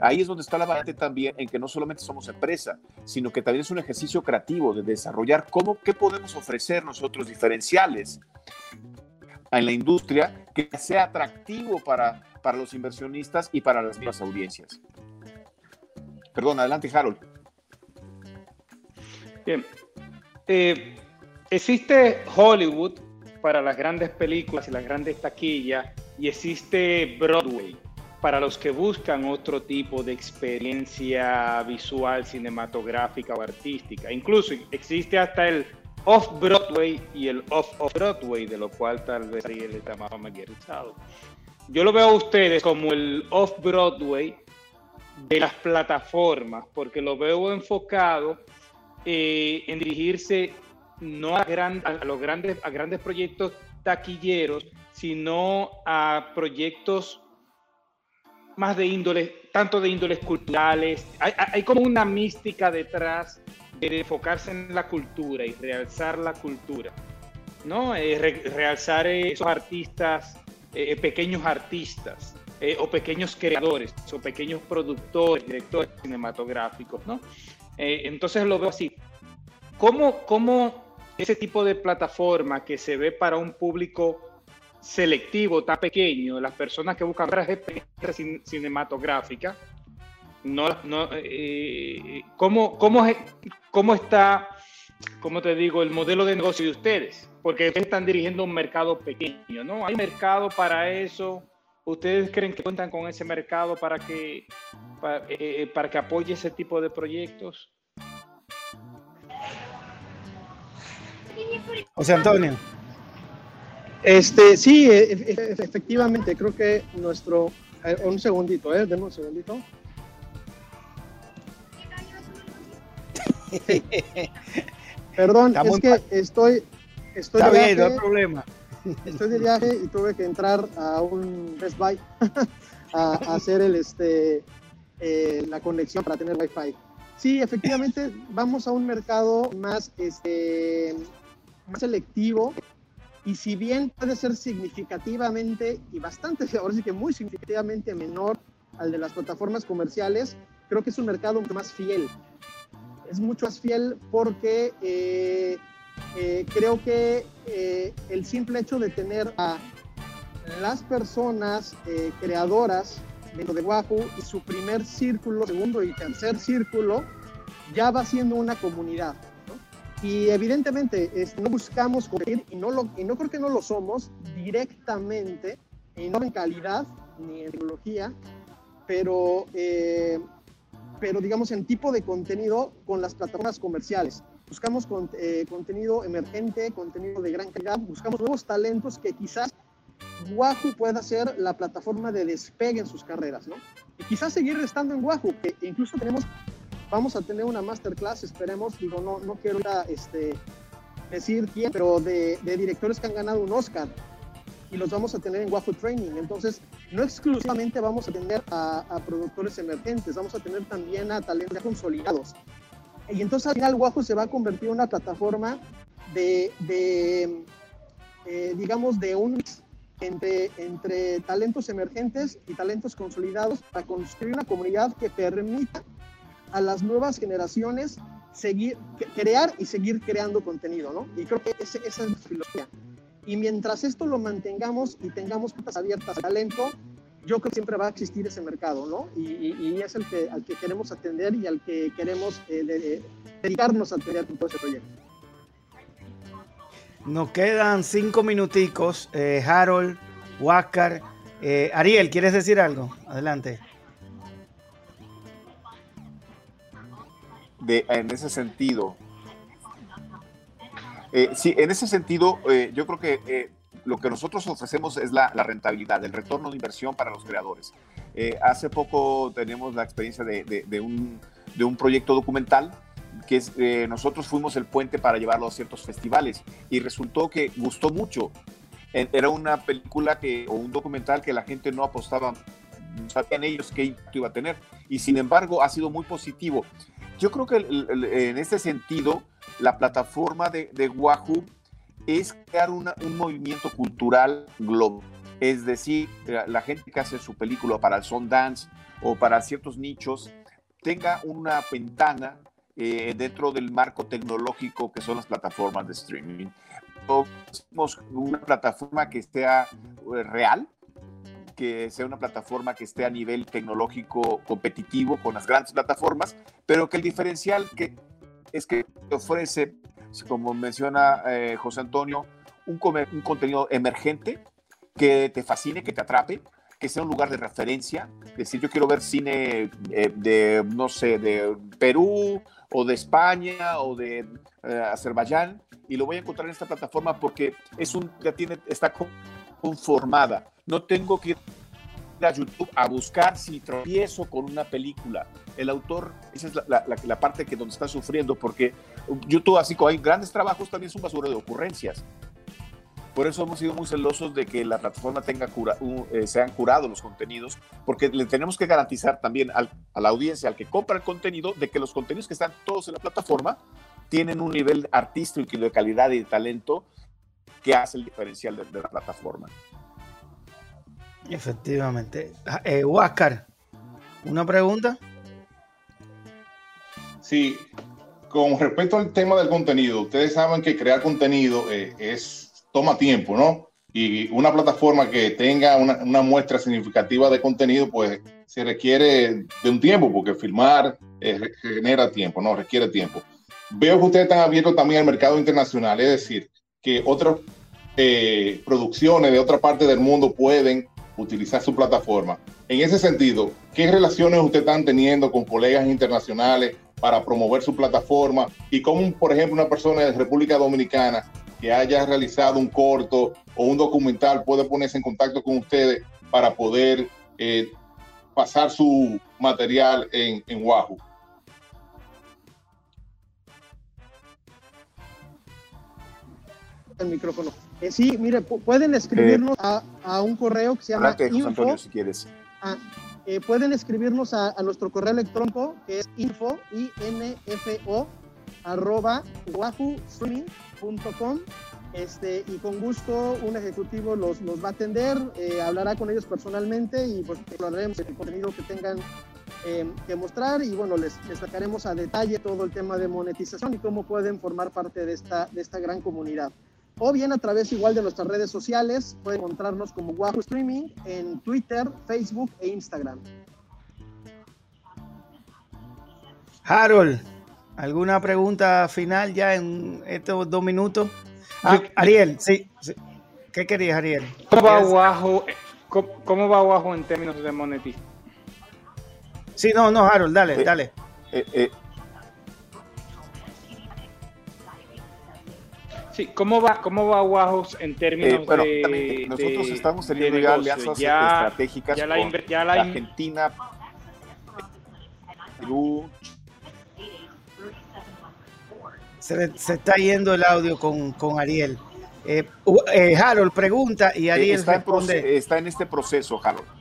[0.00, 3.40] Ahí es donde está la variante también en que no solamente somos empresa, sino que
[3.40, 8.20] también es un ejercicio creativo de desarrollar cómo, qué podemos ofrecer nosotros diferenciales
[9.50, 14.80] en la industria que sea atractivo para, para los inversionistas y para las audiencias.
[16.34, 17.18] Perdón, adelante, Harold.
[19.44, 19.64] Bien.
[20.46, 20.96] Eh,
[21.50, 23.00] existe Hollywood
[23.40, 25.86] para las grandes películas y las grandes taquillas
[26.18, 27.76] y existe Broadway
[28.20, 34.10] para los que buscan otro tipo de experiencia visual, cinematográfica o artística.
[34.10, 35.66] Incluso existe hasta el
[36.06, 40.94] off-Broadway y el off-off-Broadway, de lo cual tal vez ahí le llamaba familiarizado.
[41.68, 44.36] Yo lo veo a ustedes como el off-Broadway
[45.28, 48.38] de las plataformas, porque lo veo enfocado
[49.04, 50.52] eh, en dirigirse
[51.00, 53.52] no a, a, los grandes, a grandes proyectos
[53.82, 57.20] taquilleros, sino a proyectos
[58.56, 61.06] más de índole, tanto de índoles culturales.
[61.18, 63.42] Hay, hay, como una mística detrás
[63.80, 66.92] de enfocarse en la cultura y realzar la cultura,
[67.64, 67.94] ¿no?
[67.94, 68.18] Eh,
[68.54, 70.38] realzar esos artistas,
[70.74, 72.34] eh, pequeños artistas,
[72.78, 77.20] o pequeños creadores, o pequeños productores, directores cinematográficos, ¿no?
[77.76, 78.96] entonces lo veo así.
[79.76, 80.86] ¿Cómo, ¿Cómo
[81.18, 84.26] ese tipo de plataforma que se ve para un público
[84.80, 89.56] selectivo, tan pequeño, las personas que buscan experiencia cinematográfica,
[90.46, 93.04] no, no, eh, ¿cómo, cómo,
[93.72, 94.48] ¿cómo está,
[95.20, 97.28] cómo te digo, el modelo de negocio de ustedes?
[97.42, 99.84] Porque ustedes están dirigiendo un mercado pequeño, ¿no?
[99.84, 101.42] ¿Hay mercado para eso?
[101.84, 104.46] ¿Ustedes creen que cuentan con ese mercado para que,
[105.00, 107.72] para, eh, para que apoye ese tipo de proyectos?
[111.94, 112.56] José Antonio.
[114.02, 117.50] Este, sí, e, e, e, efectivamente, creo que nuestro.
[118.04, 118.84] Un segundito, ¿eh?
[118.84, 119.60] Deme un segundito.
[125.16, 126.62] Perdón, es que estoy,
[127.14, 128.44] estoy de viaje, no hay problema.
[129.04, 131.98] Estoy de viaje y tuve que entrar a un Best Buy
[132.92, 134.44] a, hacer el, este,
[135.00, 136.74] eh, la conexión para tener Wi-Fi.
[137.16, 140.94] Sí, efectivamente, vamos a un mercado más, este,
[141.66, 142.54] más selectivo
[143.24, 148.38] y si bien puede ser significativamente y bastante, ahora sí que muy significativamente menor
[148.78, 150.36] al de las plataformas comerciales,
[150.68, 152.08] creo que es un mercado más fiel.
[153.10, 155.58] Es mucho más fiel porque eh,
[156.16, 159.58] eh, creo que eh, el simple hecho de tener a
[160.60, 161.74] las personas
[162.20, 162.98] creadoras
[163.36, 167.04] dentro de Wahoo y su primer círculo, segundo y tercer círculo,
[167.74, 169.16] ya va siendo una comunidad.
[170.02, 171.10] Y evidentemente
[171.42, 175.58] no buscamos competir, y no, lo, no creo que no lo somos directamente,
[175.96, 176.86] y no en calidad
[177.18, 178.12] ni en tecnología,
[178.86, 179.46] pero,
[181.00, 184.22] pero digamos en tipo de contenido con las plataformas comerciales.
[184.48, 184.86] Buscamos
[185.18, 189.52] eh, contenido emergente, contenido de gran calidad, buscamos nuevos talentos que quizás
[190.34, 193.56] Wahoo pueda ser la plataforma de despegue en sus carreras, ¿no?
[193.98, 196.24] Y quizás seguir estando en Wahoo, que incluso tenemos
[196.90, 200.34] vamos a tener una masterclass, esperemos, digo, no, no quiero este,
[201.10, 203.88] decir quién, pero de, directores que han ganado un Oscar
[204.70, 206.12] y los vamos a tener en Wahoo Training.
[206.16, 206.60] Entonces,
[206.92, 212.34] no exclusivamente vamos a tener a, productores emergentes, vamos a tener también a talentos consolidados.
[213.08, 215.60] Y entonces al final Wahoo se va a convertir en una plataforma
[216.12, 217.44] de, de
[218.26, 219.42] eh, digamos, de un
[220.00, 225.82] entre, entre talentos emergentes y talentos consolidados para construir una comunidad que permita
[226.52, 227.98] a las nuevas generaciones
[228.32, 228.76] seguir,
[229.14, 231.06] crear y seguir creando contenido, ¿no?
[231.20, 232.68] Y creo que esa es la filosofía.
[233.26, 236.70] Y mientras esto lo mantengamos y tengamos puertas abiertas al talento,
[237.26, 239.08] yo creo que siempre va a existir ese mercado, ¿no?
[239.20, 243.02] Y, es el que, al que queremos atender y al que queremos eh,
[243.42, 244.88] dedicarnos a atender con todo ese proyecto.
[247.04, 249.08] Nos quedan cinco minuticos.
[249.12, 249.98] Eh, Harold,
[250.40, 251.02] Huáscar.
[251.42, 252.94] Eh, Ariel, ¿quieres decir algo?
[253.06, 253.58] Adelante.
[257.68, 258.96] en ese sentido.
[261.16, 263.50] Eh, sí, en ese sentido, eh, yo creo que eh,
[263.86, 267.72] lo que nosotros ofrecemos es la, rentabilidad, el retorno de inversión para los creadores.
[268.42, 271.18] hace poco tenemos la experiencia de, un,
[271.54, 272.70] de un, proyecto documental
[273.26, 273.56] que es,
[273.88, 278.30] nosotros fuimos el puente para llevarlo a ciertos festivales y resultó que gustó mucho.
[278.92, 283.72] Era una película que, o un documental que la gente no apostaba, no sabían ellos
[283.74, 284.56] qué impacto iba a tener
[284.90, 286.66] y sin embargo ha sido muy positivo.
[287.18, 289.22] Yo creo que en este sentido,
[289.58, 291.44] la plataforma de, de Wahoo
[292.06, 295.02] es crear un movimiento cultural global.
[295.40, 298.68] Es decir, la, gente que hace su película para el Sundance
[299.02, 300.32] o para ciertos nichos
[300.80, 302.38] tenga una ventana
[302.74, 306.46] eh, dentro del marco tecnológico que son las plataformas de streaming.
[308.12, 310.68] una plataforma que sea eh, real,
[311.54, 316.34] que sea una plataforma que esté a nivel tecnológico competitivo con las grandes plataformas,
[316.64, 317.94] pero que el diferencial que
[318.56, 319.74] es que ofrece,
[320.28, 322.26] como menciona eh, José Antonio,
[322.66, 322.80] un,
[323.12, 324.42] un contenido emergente
[324.96, 326.40] que te fascine, que te atrape,
[326.78, 328.08] que sea un lugar de referencia.
[328.30, 332.42] Es decir, yo quiero ver cine eh, de, no sé, de Perú
[332.72, 334.26] o de España o de
[334.62, 338.58] eh, Azerbaiyán y lo voy a encontrar en esta plataforma porque es un, ya tiene,
[338.66, 338.92] está
[339.60, 340.50] conformada.
[340.66, 341.38] No tengo que ir
[342.20, 345.26] a YouTube a buscar si tropiezo con una película.
[345.56, 348.74] El autor, esa es la, parte que donde está sufriendo, porque
[349.26, 352.04] YouTube, así como hay grandes trabajos, también es un basura de ocurrencias.
[353.14, 355.78] Por eso hemos sido muy celosos de que la plataforma tenga cura,
[356.12, 360.56] eh, sean curados los contenidos, porque le tenemos que garantizar también a la audiencia, al
[360.56, 363.56] que compra el contenido, de que los contenidos que están todos en la plataforma
[364.10, 366.84] tienen un nivel artístico y de calidad y de talento
[367.62, 369.48] que hace el diferencial de, la plataforma.
[371.28, 372.32] Efectivamente.
[372.46, 374.98] Ah, eh, ¿una pregunta?
[377.28, 377.56] Sí,
[378.28, 383.36] con respecto al tema del contenido, ustedes saben que crear contenido eh, es toma tiempo,
[383.36, 383.70] ¿no?
[383.92, 389.80] Y una plataforma que tenga una, muestra significativa de contenido, pues se requiere de un
[389.80, 392.54] tiempo, porque filmar eh, genera tiempo, ¿no?
[392.54, 393.20] Requiere tiempo.
[393.70, 396.48] Veo que ustedes están abiertos también al mercado internacional, es decir,
[396.80, 397.38] que otras
[397.96, 402.38] eh, producciones de otra parte del mundo pueden utilizar su plataforma.
[402.68, 408.46] En ese sentido, ¿qué relaciones ustedes están teniendo con colegas internacionales para promover su plataforma?
[408.70, 411.24] Y cómo, por ejemplo, una persona de República Dominicana
[411.60, 416.54] que haya realizado un corto o un documental puede ponerse en contacto con ustedes para
[416.54, 417.70] poder eh,
[418.34, 420.98] pasar su material en, en Wahoo.
[426.98, 427.50] El micrófono.
[427.80, 431.90] Eh, sí, mire, pueden escribirnos a, a, un correo que se llama info, Antonio, si
[431.90, 432.26] quieres.
[432.62, 432.76] A,
[433.26, 438.06] eh, pueden escribirnos a, nuestro correo electrónico que es info, i n f o
[438.64, 439.22] arroba
[439.52, 441.40] wahoo.streaming.com
[441.92, 446.26] este, y con gusto un ejecutivo los, los va a atender, eh, hablará con ellos
[446.26, 448.98] personalmente y pues hablaremos el contenido que tengan
[449.64, 453.74] eh, que mostrar y bueno, les, les, sacaremos a detalle todo el tema de monetización
[453.74, 456.52] y cómo pueden formar parte de esta, de esta gran comunidad.
[456.98, 461.40] O bien a través igual de nuestras redes sociales, pueden encontrarnos como Wahoo Streaming en
[461.40, 463.20] Twitter, Facebook e Instagram.
[466.64, 467.20] Harold,
[467.76, 471.10] ¿Alguna pregunta final ya en estos dos minutos?
[471.62, 472.70] Ah, Ariel, sí,
[473.52, 474.24] ¿Qué querías, Ariel?
[474.48, 475.44] ¿Cómo va abajo,
[475.88, 478.06] cómo, va abajo en términos de monetización?
[479.54, 480.92] Sí, no, no, Harold, dale, eh, dale.
[481.32, 481.70] Eh, eh.
[486.16, 491.94] Sí, ¿cómo va, cómo va Wahoo en términos de, Nosotros estamos teniendo ya alianzas estratégicas
[491.98, 493.52] ya la, con ya la, Argentina,
[495.60, 496.08] Perú,
[499.18, 501.76] Se, está yendo el audio con, Ariel.
[502.24, 502.48] Eh,
[502.94, 505.18] eh, Harold pregunta y Ariel está responde.
[505.18, 506.75] En está en este proceso, Harold.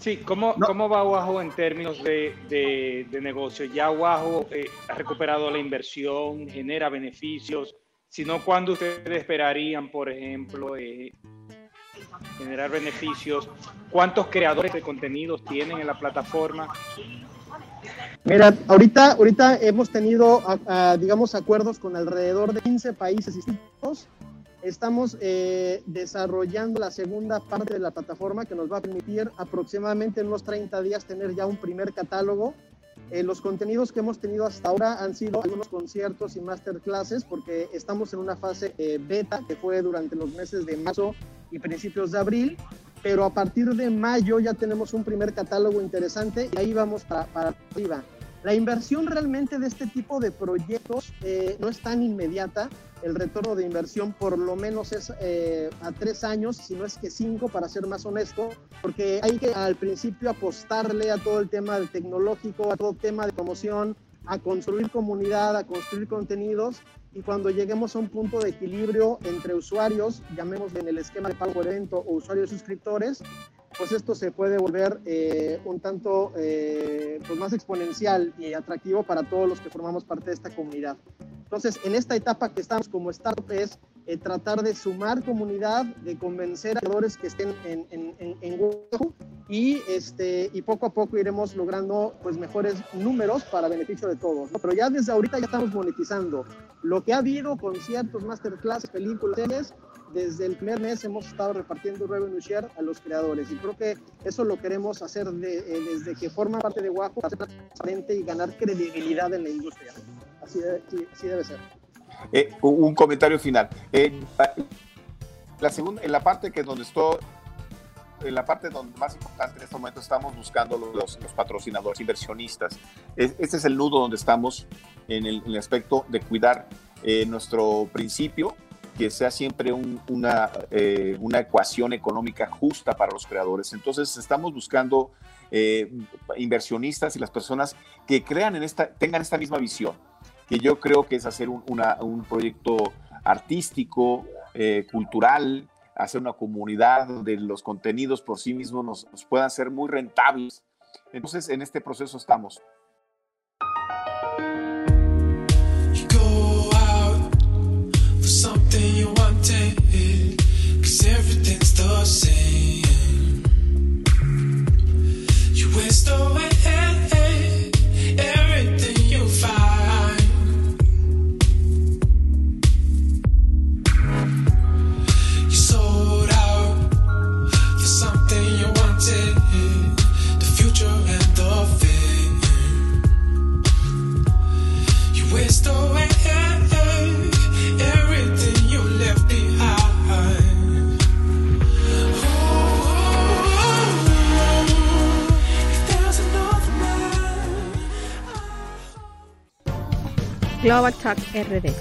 [0.00, 3.66] Sí, ¿cómo, ¿cómo va Wahoo en términos de, de, negocio?
[3.66, 7.76] ¿Ya Wahoo eh, ha recuperado la inversión, genera beneficios?
[8.08, 10.72] Si no, ¿cuándo ustedes esperarían, por ejemplo,
[12.38, 13.50] generar beneficios?
[13.90, 16.68] ¿Cuántos creadores de contenidos tienen en la plataforma?
[18.24, 20.42] Mira, ahorita, ahorita hemos tenido,
[20.98, 24.08] digamos, acuerdos con alrededor de 15 países distintos.
[24.62, 30.20] Estamos eh, desarrollando la segunda parte de la plataforma que nos va a permitir aproximadamente
[30.20, 32.54] en unos 30 días tener ya un primer catálogo.
[33.10, 37.68] Eh, los contenidos que hemos tenido hasta ahora han sido algunos conciertos y masterclasses porque
[37.72, 41.14] estamos en una fase eh, beta que fue durante los meses de marzo
[41.50, 42.56] y principios de abril
[43.02, 47.24] pero a partir de mayo ya tenemos un primer catálogo interesante y ahí vamos para,
[47.26, 48.02] para arriba.
[48.42, 52.70] La inversión realmente de este tipo de proyectos eh, no es tan inmediata.
[53.02, 56.96] El retorno de inversión por lo menos es eh, a tres años, si no es
[56.96, 58.50] que cinco, para ser más honesto,
[58.82, 63.26] porque hay que al principio apostarle a todo el tema tecnológico, a todo el tema
[63.26, 66.80] de promoción, a construir comunidad, a construir contenidos
[67.12, 71.34] y cuando lleguemos a un punto de equilibrio entre usuarios, llamemos en el esquema de
[71.34, 73.22] pago por evento o usuarios suscriptores,
[73.76, 79.22] pues esto se puede volver eh, un tanto eh, pues más exponencial y atractivo para
[79.22, 80.96] todos los que formamos parte de esta comunidad.
[81.44, 86.16] Entonces, en esta etapa que estamos como startup es eh, tratar de sumar comunidad, de
[86.16, 88.60] convencer a creadores que estén en, en, en, en
[89.48, 94.50] y, este, y poco a poco iremos logrando pues, mejores números para beneficio de todos.
[94.62, 96.44] Pero ya desde ahorita ya estamos monetizando.
[96.82, 99.74] Lo que ha habido, conciertos, masterclass, películas,
[100.12, 103.96] desde el primer mes hemos estado repartiendo revenue share a los creadores y creo que
[104.24, 108.56] eso lo queremos hacer eh, desde que forma parte de Wahoo, hacer transparente y ganar
[108.56, 109.92] credibilidad en la industria.
[110.42, 110.82] Así debe,
[111.22, 111.58] debe ser.
[112.32, 113.68] Eh, un comentario final.
[115.60, 117.18] la segunda, en la parte que donde estoy
[118.24, 122.78] en la parte donde más importante en este momento estamos buscando los, los patrocinadores, inversionistas.
[123.16, 124.66] Este es el nudo donde estamos
[125.08, 126.68] en el, aspecto de cuidar
[127.02, 128.54] eh, nuestro principio,
[129.00, 133.72] que sea siempre una, eh, una ecuación económica justa para los creadores.
[133.72, 135.12] Entonces estamos buscando
[135.50, 135.90] eh,
[136.36, 137.76] inversionistas y las personas
[138.06, 139.94] que crean en esta, tengan esta misma visión,
[140.46, 142.76] que yo creo que es hacer un, un proyecto
[143.24, 149.70] artístico, eh, cultural, hacer una comunidad donde los contenidos por sí mismos nos, puedan ser
[149.70, 150.62] muy rentables.
[151.14, 152.60] Entonces, en este proceso estamos.
[158.80, 159.80] you wanted.
[161.06, 163.44] Everything's the same.
[165.52, 166.39] You waste away.
[200.62, 201.72] Global Talk RD.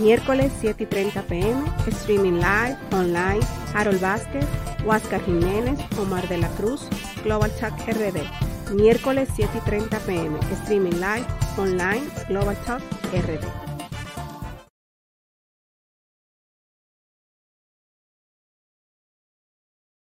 [0.00, 3.38] Miércoles 7 y 30 pm, streaming live, online,
[3.72, 4.44] Harold Vázquez,
[4.84, 6.88] Huáscar Jiménez, Omar de la Cruz,
[7.22, 8.74] Global Talk RD.
[8.74, 11.26] Miércoles 7 y 30 pm, streaming live,
[11.56, 12.82] online, Global Talk
[13.12, 13.63] RD.